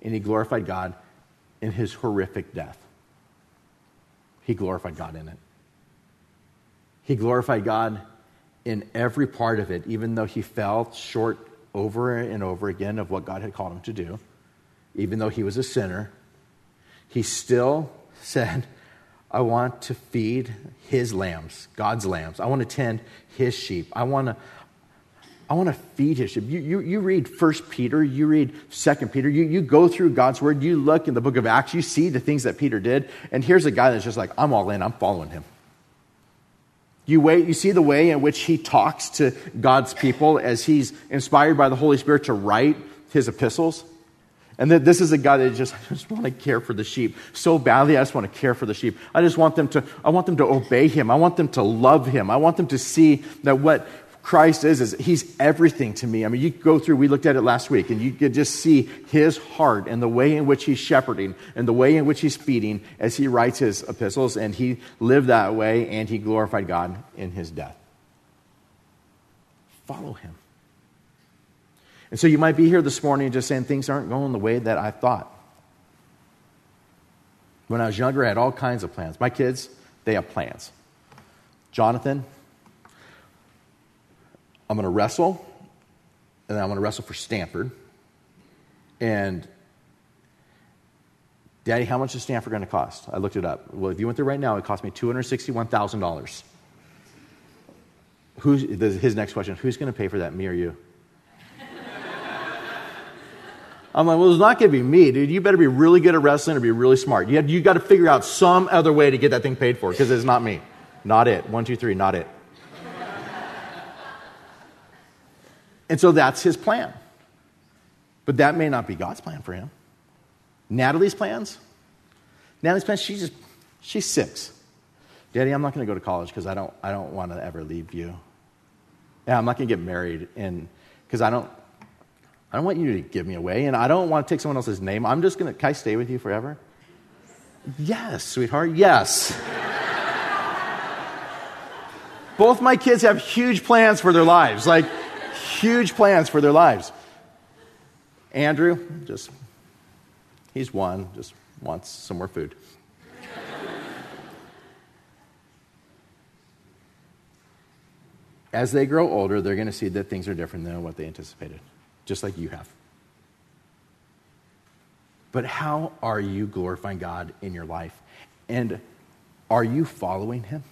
and 0.00 0.14
he 0.14 0.20
glorified 0.20 0.64
God 0.64 0.94
in 1.60 1.70
his 1.70 1.92
horrific 1.92 2.54
death. 2.54 2.78
He 4.44 4.54
glorified 4.54 4.96
God 4.96 5.16
in 5.16 5.28
it. 5.28 5.38
He 7.02 7.14
glorified 7.14 7.64
God 7.64 8.00
in 8.64 8.88
every 8.94 9.26
part 9.26 9.60
of 9.60 9.70
it, 9.70 9.86
even 9.86 10.14
though 10.14 10.24
he 10.24 10.42
fell 10.42 10.92
short 10.92 11.38
over 11.74 12.16
and 12.16 12.42
over 12.42 12.68
again 12.68 12.98
of 12.98 13.10
what 13.10 13.24
God 13.24 13.42
had 13.42 13.52
called 13.52 13.72
him 13.72 13.80
to 13.82 13.92
do, 13.92 14.18
even 14.94 15.18
though 15.18 15.28
he 15.28 15.42
was 15.42 15.56
a 15.56 15.62
sinner, 15.62 16.10
he 17.08 17.22
still 17.22 17.90
said, 18.22 18.66
I 19.30 19.40
want 19.40 19.82
to 19.82 19.94
feed 19.94 20.54
his 20.88 21.12
lambs, 21.12 21.68
God's 21.74 22.06
lambs. 22.06 22.38
I 22.38 22.46
want 22.46 22.60
to 22.60 22.66
tend 22.66 23.00
his 23.36 23.52
sheep. 23.54 23.88
I 23.92 24.04
want 24.04 24.28
to, 24.28 24.36
I 25.50 25.54
want 25.54 25.66
to 25.66 25.74
feed 25.74 26.18
his 26.18 26.30
sheep. 26.30 26.44
You, 26.46 26.60
you, 26.60 26.78
you 26.80 27.00
read 27.00 27.28
1 27.28 27.52
Peter, 27.68 28.02
you 28.02 28.28
read 28.28 28.54
2 28.70 28.94
Peter, 29.08 29.28
you, 29.28 29.44
you 29.44 29.60
go 29.60 29.88
through 29.88 30.10
God's 30.10 30.40
word, 30.40 30.62
you 30.62 30.76
look 30.76 31.08
in 31.08 31.14
the 31.14 31.20
book 31.20 31.36
of 31.36 31.46
Acts, 31.46 31.74
you 31.74 31.82
see 31.82 32.08
the 32.10 32.20
things 32.20 32.44
that 32.44 32.56
Peter 32.56 32.78
did, 32.78 33.10
and 33.32 33.44
here's 33.44 33.66
a 33.66 33.70
guy 33.72 33.90
that's 33.90 34.04
just 34.04 34.16
like, 34.16 34.30
I'm 34.38 34.52
all 34.52 34.70
in, 34.70 34.82
I'm 34.82 34.92
following 34.92 35.30
him. 35.30 35.44
You, 37.06 37.20
wait, 37.20 37.46
you 37.46 37.52
see 37.52 37.72
the 37.72 37.82
way 37.82 38.10
in 38.10 38.22
which 38.22 38.40
he 38.40 38.56
talks 38.56 39.10
to 39.10 39.32
God's 39.60 39.92
people 39.92 40.38
as 40.38 40.64
he's 40.64 40.92
inspired 41.10 41.56
by 41.56 41.68
the 41.68 41.76
Holy 41.76 41.98
Spirit 41.98 42.24
to 42.24 42.32
write 42.32 42.76
his 43.12 43.28
epistles. 43.28 43.84
And 44.56 44.70
that 44.70 44.84
this 44.84 45.00
is 45.00 45.12
a 45.12 45.18
guy 45.18 45.36
that 45.38 45.54
just, 45.54 45.74
I 45.90 45.94
just 45.94 46.10
want 46.10 46.24
to 46.24 46.30
care 46.30 46.60
for 46.60 46.72
the 46.72 46.84
sheep 46.84 47.16
so 47.32 47.58
badly. 47.58 47.96
I 47.96 48.00
just 48.00 48.14
want 48.14 48.32
to 48.32 48.38
care 48.38 48.54
for 48.54 48.66
the 48.66 48.74
sheep. 48.74 48.96
I 49.14 49.20
just 49.20 49.36
want 49.36 49.56
them 49.56 49.68
to, 49.68 49.84
I 50.04 50.10
want 50.10 50.26
them 50.26 50.36
to 50.38 50.44
obey 50.44 50.88
him. 50.88 51.10
I 51.10 51.16
want 51.16 51.36
them 51.36 51.48
to 51.48 51.62
love 51.62 52.06
him. 52.06 52.30
I 52.30 52.36
want 52.36 52.56
them 52.56 52.68
to 52.68 52.78
see 52.78 53.16
that 53.42 53.58
what 53.58 53.86
Christ 54.24 54.64
is, 54.64 54.80
is 54.80 54.96
he's 54.98 55.38
everything 55.38 55.92
to 55.94 56.06
me. 56.06 56.24
I 56.24 56.28
mean, 56.28 56.40
you 56.40 56.48
go 56.48 56.78
through, 56.78 56.96
we 56.96 57.08
looked 57.08 57.26
at 57.26 57.36
it 57.36 57.42
last 57.42 57.68
week, 57.68 57.90
and 57.90 58.00
you 58.00 58.10
could 58.10 58.32
just 58.32 58.54
see 58.54 58.88
his 59.08 59.36
heart 59.36 59.86
and 59.86 60.00
the 60.00 60.08
way 60.08 60.34
in 60.34 60.46
which 60.46 60.64
he's 60.64 60.78
shepherding 60.78 61.34
and 61.54 61.68
the 61.68 61.74
way 61.74 61.94
in 61.98 62.06
which 62.06 62.22
he's 62.22 62.34
feeding 62.34 62.82
as 62.98 63.18
he 63.18 63.28
writes 63.28 63.58
his 63.58 63.82
epistles, 63.82 64.38
and 64.38 64.54
he 64.54 64.78
lived 64.98 65.26
that 65.26 65.54
way 65.54 65.90
and 65.90 66.08
he 66.08 66.16
glorified 66.16 66.66
God 66.66 66.96
in 67.18 67.32
his 67.32 67.50
death. 67.50 67.76
Follow 69.84 70.14
him. 70.14 70.34
And 72.10 72.18
so 72.18 72.26
you 72.26 72.38
might 72.38 72.56
be 72.56 72.66
here 72.66 72.80
this 72.80 73.02
morning 73.02 73.30
just 73.30 73.46
saying 73.46 73.64
things 73.64 73.90
aren't 73.90 74.08
going 74.08 74.32
the 74.32 74.38
way 74.38 74.58
that 74.58 74.78
I 74.78 74.90
thought. 74.90 75.30
When 77.68 77.82
I 77.82 77.86
was 77.86 77.98
younger, 77.98 78.24
I 78.24 78.28
had 78.28 78.38
all 78.38 78.52
kinds 78.52 78.84
of 78.84 78.94
plans. 78.94 79.20
My 79.20 79.28
kids, 79.28 79.68
they 80.04 80.14
have 80.14 80.30
plans. 80.30 80.72
Jonathan, 81.72 82.24
I'm 84.74 84.76
going 84.76 84.86
to 84.86 84.90
wrestle, 84.90 85.46
and 86.48 86.56
then 86.56 86.60
I'm 86.60 86.68
going 86.68 86.78
to 86.78 86.82
wrestle 86.82 87.04
for 87.04 87.14
Stanford. 87.14 87.70
And 88.98 89.46
Daddy, 91.62 91.84
how 91.84 91.96
much 91.96 92.16
is 92.16 92.24
Stanford 92.24 92.50
going 92.50 92.62
to 92.62 92.66
cost? 92.66 93.04
I 93.12 93.18
looked 93.18 93.36
it 93.36 93.44
up. 93.44 93.72
Well, 93.72 93.92
if 93.92 94.00
you 94.00 94.06
went 94.06 94.16
there 94.16 94.24
right 94.24 94.40
now, 94.40 94.56
it 94.56 94.64
cost 94.64 94.82
me 94.82 94.90
$261,000. 94.90 96.42
Who's 98.40 98.62
his 98.62 99.14
next 99.14 99.34
question? 99.34 99.54
Who's 99.54 99.76
going 99.76 99.92
to 99.92 99.96
pay 99.96 100.08
for 100.08 100.18
that, 100.18 100.34
me 100.34 100.48
or 100.48 100.52
you? 100.52 100.76
I'm 103.94 104.08
like, 104.08 104.18
well, 104.18 104.32
it's 104.32 104.40
not 104.40 104.58
going 104.58 104.72
to 104.72 104.76
be 104.76 104.82
me, 104.82 105.12
dude. 105.12 105.30
You 105.30 105.40
better 105.40 105.56
be 105.56 105.68
really 105.68 106.00
good 106.00 106.16
at 106.16 106.22
wrestling 106.22 106.56
or 106.56 106.60
be 106.60 106.72
really 106.72 106.96
smart. 106.96 107.28
You, 107.28 107.36
have, 107.36 107.48
you 107.48 107.60
got 107.60 107.74
to 107.74 107.80
figure 107.80 108.08
out 108.08 108.24
some 108.24 108.68
other 108.72 108.92
way 108.92 109.08
to 109.08 109.18
get 109.18 109.30
that 109.30 109.44
thing 109.44 109.54
paid 109.54 109.78
for 109.78 109.92
because 109.92 110.10
it's 110.10 110.24
not 110.24 110.42
me. 110.42 110.60
Not 111.04 111.28
it. 111.28 111.48
One, 111.48 111.64
two, 111.64 111.76
three, 111.76 111.94
not 111.94 112.16
it. 112.16 112.26
And 115.88 116.00
so 116.00 116.12
that's 116.12 116.42
his 116.42 116.56
plan. 116.56 116.92
But 118.24 118.38
that 118.38 118.56
may 118.56 118.68
not 118.68 118.86
be 118.86 118.94
God's 118.94 119.20
plan 119.20 119.42
for 119.42 119.52
him. 119.52 119.70
Natalie's 120.70 121.14
plans? 121.14 121.58
Natalie's 122.62 122.84
plans, 122.84 123.00
she's 123.02 123.20
just, 123.20 123.32
she's 123.80 124.06
six. 124.06 124.50
Daddy, 125.32 125.50
I'm 125.50 125.62
not 125.62 125.74
going 125.74 125.86
to 125.86 125.90
go 125.90 125.94
to 125.98 126.04
college 126.04 126.28
because 126.28 126.46
I 126.46 126.54
don't, 126.54 126.72
I 126.82 126.90
don't 126.90 127.12
want 127.12 127.32
to 127.32 127.44
ever 127.44 127.64
leave 127.64 127.92
you. 127.92 128.18
Yeah, 129.26 129.36
I'm 129.36 129.44
not 129.44 129.58
going 129.58 129.68
to 129.68 129.74
get 129.74 129.82
married 129.82 130.28
and 130.36 130.68
because 131.06 131.20
I 131.20 131.30
don't, 131.30 131.50
I 132.52 132.56
don't 132.56 132.64
want 132.64 132.78
you 132.78 132.92
to 132.94 133.00
give 133.00 133.26
me 133.26 133.34
away 133.34 133.66
and 133.66 133.76
I 133.76 133.88
don't 133.88 134.08
want 134.08 134.26
to 134.26 134.34
take 134.34 134.40
someone 134.40 134.56
else's 134.56 134.80
name. 134.80 135.04
I'm 135.04 135.22
just 135.22 135.38
going 135.38 135.52
to, 135.52 135.58
can 135.58 135.70
I 135.70 135.72
stay 135.72 135.96
with 135.96 136.08
you 136.08 136.18
forever? 136.18 136.56
Yes, 137.78 138.24
sweetheart, 138.24 138.74
yes. 138.74 139.36
Both 142.38 142.60
my 142.60 142.76
kids 142.76 143.02
have 143.02 143.18
huge 143.18 143.64
plans 143.64 144.00
for 144.00 144.12
their 144.12 144.24
lives. 144.24 144.66
Like, 144.66 144.86
huge 145.64 145.94
plans 145.94 146.28
for 146.28 146.40
their 146.42 146.52
lives. 146.52 146.92
Andrew, 148.32 148.78
just, 149.06 149.30
he's 150.52 150.74
one, 150.74 151.08
just 151.14 151.32
wants 151.62 151.88
some 151.88 152.18
more 152.18 152.28
food. 152.28 152.54
As 158.52 158.70
they 158.70 158.86
grow 158.86 159.10
older, 159.10 159.40
they're 159.40 159.56
going 159.56 159.66
to 159.66 159.72
see 159.72 159.88
that 159.88 160.08
things 160.08 160.28
are 160.28 160.34
different 160.34 160.64
than 160.64 160.82
what 160.84 160.96
they 160.96 161.06
anticipated, 161.06 161.58
just 162.04 162.22
like 162.22 162.38
you 162.38 162.50
have. 162.50 162.68
But 165.32 165.44
how 165.44 165.92
are 166.00 166.20
you 166.20 166.46
glorifying 166.46 166.98
God 166.98 167.34
in 167.42 167.54
your 167.54 167.64
life? 167.64 167.98
And 168.48 168.78
are 169.50 169.64
you 169.64 169.84
following 169.84 170.44
Him? 170.44 170.62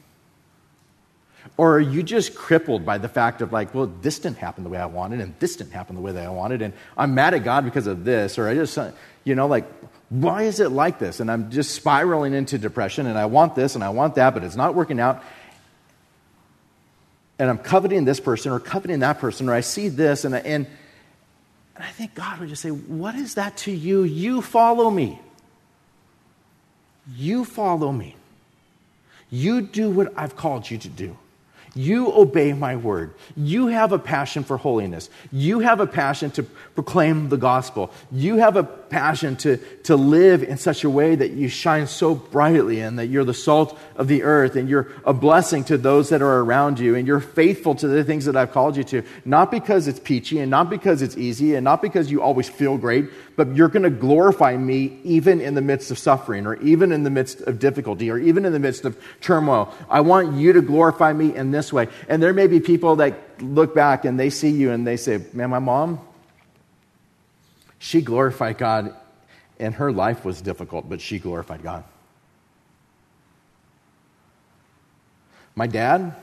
Or 1.56 1.76
are 1.76 1.80
you 1.80 2.02
just 2.02 2.34
crippled 2.34 2.86
by 2.86 2.98
the 2.98 3.08
fact 3.08 3.42
of 3.42 3.52
like, 3.52 3.74
well, 3.74 3.92
this 4.00 4.18
didn't 4.18 4.38
happen 4.38 4.64
the 4.64 4.70
way 4.70 4.78
I 4.78 4.86
wanted, 4.86 5.20
and 5.20 5.34
this 5.38 5.56
didn't 5.56 5.72
happen 5.72 5.96
the 5.96 6.02
way 6.02 6.12
that 6.12 6.24
I 6.24 6.30
wanted, 6.30 6.62
and 6.62 6.72
I'm 6.96 7.14
mad 7.14 7.34
at 7.34 7.44
God 7.44 7.64
because 7.64 7.86
of 7.86 8.04
this, 8.04 8.38
or 8.38 8.48
I 8.48 8.54
just, 8.54 8.78
uh, 8.78 8.92
you 9.24 9.34
know, 9.34 9.46
like, 9.46 9.66
why 10.08 10.42
is 10.42 10.60
it 10.60 10.70
like 10.70 10.98
this? 10.98 11.20
And 11.20 11.30
I'm 11.30 11.50
just 11.50 11.74
spiraling 11.74 12.34
into 12.34 12.58
depression, 12.58 13.06
and 13.06 13.18
I 13.18 13.26
want 13.26 13.54
this 13.54 13.74
and 13.74 13.82
I 13.82 13.90
want 13.90 14.14
that, 14.16 14.34
but 14.34 14.44
it's 14.44 14.56
not 14.56 14.74
working 14.74 15.00
out. 15.00 15.22
And 17.38 17.50
I'm 17.50 17.58
coveting 17.58 18.04
this 18.04 18.20
person 18.20 18.52
or 18.52 18.60
coveting 18.60 19.00
that 19.00 19.18
person, 19.18 19.48
or 19.48 19.54
I 19.54 19.60
see 19.60 19.88
this, 19.88 20.24
and, 20.24 20.34
and, 20.34 20.66
and 21.74 21.84
I 21.84 21.88
think 21.88 22.14
God 22.14 22.40
would 22.40 22.48
just 22.48 22.62
say, 22.62 22.70
What 22.70 23.14
is 23.14 23.34
that 23.34 23.56
to 23.58 23.72
you? 23.72 24.04
You 24.04 24.42
follow 24.42 24.90
me. 24.90 25.18
You 27.16 27.44
follow 27.44 27.90
me. 27.90 28.16
You 29.30 29.62
do 29.62 29.90
what 29.90 30.12
I've 30.16 30.36
called 30.36 30.70
you 30.70 30.78
to 30.78 30.88
do. 30.88 31.16
You 31.74 32.12
obey 32.12 32.52
my 32.52 32.76
word. 32.76 33.14
You 33.34 33.68
have 33.68 33.92
a 33.92 33.98
passion 33.98 34.44
for 34.44 34.58
holiness. 34.58 35.08
You 35.30 35.60
have 35.60 35.80
a 35.80 35.86
passion 35.86 36.30
to 36.32 36.42
proclaim 36.42 37.30
the 37.30 37.38
gospel. 37.38 37.90
You 38.10 38.36
have 38.36 38.56
a 38.56 38.62
passion 38.62 39.36
to, 39.36 39.56
to 39.84 39.96
live 39.96 40.42
in 40.42 40.58
such 40.58 40.84
a 40.84 40.90
way 40.90 41.14
that 41.14 41.30
you 41.30 41.48
shine 41.48 41.86
so 41.86 42.14
brightly 42.14 42.80
and 42.80 42.98
that 42.98 43.06
you're 43.06 43.24
the 43.24 43.32
salt 43.32 43.78
of 43.96 44.06
the 44.06 44.22
earth 44.22 44.54
and 44.54 44.68
you're 44.68 44.88
a 45.06 45.14
blessing 45.14 45.64
to 45.64 45.78
those 45.78 46.10
that 46.10 46.20
are 46.20 46.40
around 46.40 46.78
you 46.78 46.94
and 46.94 47.06
you're 47.06 47.20
faithful 47.20 47.74
to 47.76 47.88
the 47.88 48.04
things 48.04 48.26
that 48.26 48.36
I've 48.36 48.52
called 48.52 48.76
you 48.76 48.84
to. 48.84 49.02
Not 49.24 49.50
because 49.50 49.88
it's 49.88 50.00
peachy 50.00 50.40
and 50.40 50.50
not 50.50 50.68
because 50.68 51.00
it's 51.00 51.16
easy 51.16 51.54
and 51.54 51.64
not 51.64 51.80
because 51.80 52.10
you 52.10 52.20
always 52.20 52.50
feel 52.50 52.76
great, 52.76 53.08
but 53.34 53.56
you're 53.56 53.68
going 53.68 53.84
to 53.84 53.90
glorify 53.90 54.58
me 54.58 54.98
even 55.04 55.40
in 55.40 55.54
the 55.54 55.62
midst 55.62 55.90
of 55.90 55.98
suffering 55.98 56.46
or 56.46 56.56
even 56.56 56.92
in 56.92 57.02
the 57.02 57.10
midst 57.10 57.40
of 57.42 57.58
difficulty 57.58 58.10
or 58.10 58.18
even 58.18 58.44
in 58.44 58.52
the 58.52 58.58
midst 58.58 58.84
of 58.84 59.02
turmoil. 59.22 59.72
I 59.88 60.02
want 60.02 60.34
you 60.34 60.52
to 60.52 60.60
glorify 60.60 61.14
me 61.14 61.34
in 61.34 61.50
this 61.50 61.61
way. 61.70 61.88
And 62.08 62.22
there 62.22 62.32
may 62.32 62.46
be 62.46 62.60
people 62.60 62.96
that 62.96 63.42
look 63.42 63.74
back 63.74 64.06
and 64.06 64.18
they 64.18 64.30
see 64.30 64.48
you 64.48 64.70
and 64.70 64.86
they 64.86 64.96
say, 64.96 65.20
Man, 65.34 65.50
my 65.50 65.58
mom, 65.58 66.00
she 67.78 68.00
glorified 68.00 68.56
God, 68.56 68.94
and 69.58 69.74
her 69.74 69.92
life 69.92 70.24
was 70.24 70.40
difficult, 70.40 70.88
but 70.88 71.00
she 71.00 71.18
glorified 71.18 71.62
God. 71.62 71.84
My 75.54 75.66
dad, 75.66 76.14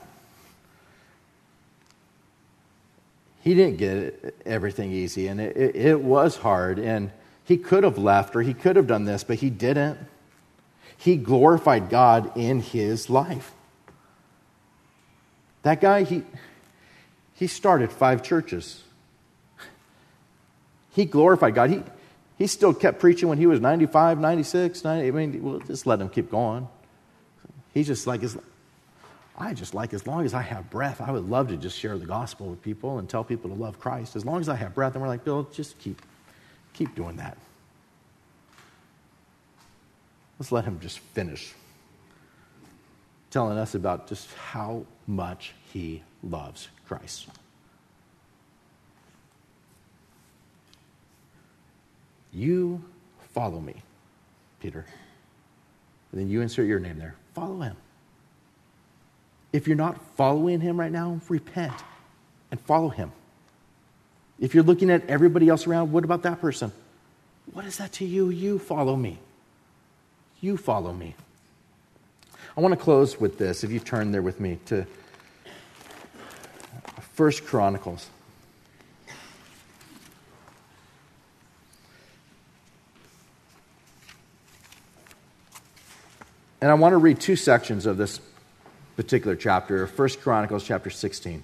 he 3.42 3.54
didn't 3.54 3.76
get 3.76 4.34
everything 4.44 4.90
easy, 4.90 5.28
and 5.28 5.40
it, 5.40 5.56
it, 5.56 5.76
it, 5.76 6.00
was 6.00 6.36
hard, 6.36 6.78
and 6.78 7.10
he 7.44 7.56
could 7.56 7.84
have 7.84 7.98
left 7.98 8.34
or 8.34 8.42
he 8.42 8.54
could 8.54 8.76
have 8.76 8.86
done 8.86 9.04
this, 9.04 9.22
but 9.22 9.36
he 9.36 9.50
didn't. 9.50 9.98
He 10.96 11.16
glorified 11.16 11.88
God 11.88 12.36
in 12.36 12.60
his 12.60 13.08
life. 13.08 13.52
That 15.62 15.80
guy, 15.80 16.04
he, 16.04 16.22
he 17.34 17.46
started 17.46 17.92
five 17.92 18.22
churches. 18.22 18.82
He 20.92 21.04
glorified 21.04 21.54
God. 21.54 21.70
He, 21.70 21.82
he 22.38 22.46
still 22.46 22.74
kept 22.74 22.98
preaching 22.98 23.28
when 23.28 23.38
he 23.38 23.46
was 23.46 23.60
95, 23.60 24.18
96, 24.18 24.82
90. 24.82 25.08
I 25.08 25.10
mean, 25.10 25.42
we'll 25.42 25.60
just 25.60 25.86
let 25.86 26.00
him 26.00 26.08
keep 26.08 26.30
going. 26.30 26.66
He's 27.74 27.86
just 27.86 28.06
like, 28.06 28.22
as, 28.22 28.36
I 29.38 29.54
just 29.54 29.74
like, 29.74 29.94
as 29.94 30.06
long 30.06 30.24
as 30.24 30.34
I 30.34 30.42
have 30.42 30.70
breath, 30.70 31.00
I 31.00 31.12
would 31.12 31.28
love 31.28 31.48
to 31.48 31.56
just 31.56 31.78
share 31.78 31.96
the 31.98 32.06
gospel 32.06 32.48
with 32.48 32.62
people 32.62 32.98
and 32.98 33.08
tell 33.08 33.24
people 33.24 33.50
to 33.50 33.56
love 33.56 33.78
Christ. 33.78 34.16
As 34.16 34.24
long 34.24 34.40
as 34.40 34.48
I 34.48 34.56
have 34.56 34.74
breath. 34.74 34.94
And 34.94 35.02
we're 35.02 35.08
like, 35.08 35.24
Bill, 35.24 35.44
just 35.52 35.78
keep, 35.78 36.00
keep 36.72 36.94
doing 36.94 37.16
that. 37.16 37.36
Let's 40.38 40.50
let 40.50 40.64
him 40.64 40.80
just 40.80 40.98
finish 40.98 41.54
telling 43.30 43.58
us 43.58 43.74
about 43.74 44.08
just 44.08 44.32
how 44.34 44.84
much 45.06 45.54
he 45.72 46.02
loves 46.22 46.68
Christ. 46.86 47.28
You 52.32 52.82
follow 53.34 53.60
me, 53.60 53.82
Peter. 54.60 54.84
And 56.12 56.20
then 56.20 56.28
you 56.28 56.40
insert 56.40 56.66
your 56.66 56.80
name 56.80 56.98
there. 56.98 57.14
Follow 57.34 57.60
him. 57.60 57.76
If 59.52 59.66
you're 59.66 59.76
not 59.76 60.00
following 60.16 60.60
him 60.60 60.78
right 60.78 60.92
now, 60.92 61.20
repent 61.28 61.72
and 62.50 62.60
follow 62.60 62.88
him. 62.88 63.12
If 64.38 64.54
you're 64.54 64.64
looking 64.64 64.90
at 64.90 65.06
everybody 65.08 65.48
else 65.48 65.66
around, 65.66 65.92
what 65.92 66.04
about 66.04 66.22
that 66.22 66.40
person? 66.40 66.72
What 67.52 67.64
is 67.64 67.78
that 67.78 67.92
to 67.94 68.04
you? 68.04 68.30
You 68.30 68.58
follow 68.58 68.96
me. 68.96 69.18
You 70.40 70.56
follow 70.56 70.92
me. 70.92 71.14
I 72.60 72.62
want 72.62 72.78
to 72.78 72.84
close 72.84 73.18
with 73.18 73.38
this, 73.38 73.64
if 73.64 73.70
you 73.70 73.80
turn 73.80 74.12
there 74.12 74.20
with 74.20 74.38
me 74.38 74.58
to 74.66 74.86
First 77.14 77.46
Chronicles. 77.46 78.06
And 86.60 86.70
I 86.70 86.74
want 86.74 86.92
to 86.92 86.98
read 86.98 87.18
two 87.18 87.34
sections 87.34 87.86
of 87.86 87.96
this 87.96 88.20
particular 88.94 89.36
chapter, 89.36 89.86
First 89.86 90.20
Chronicles 90.20 90.62
chapter 90.62 90.90
16. 90.90 91.42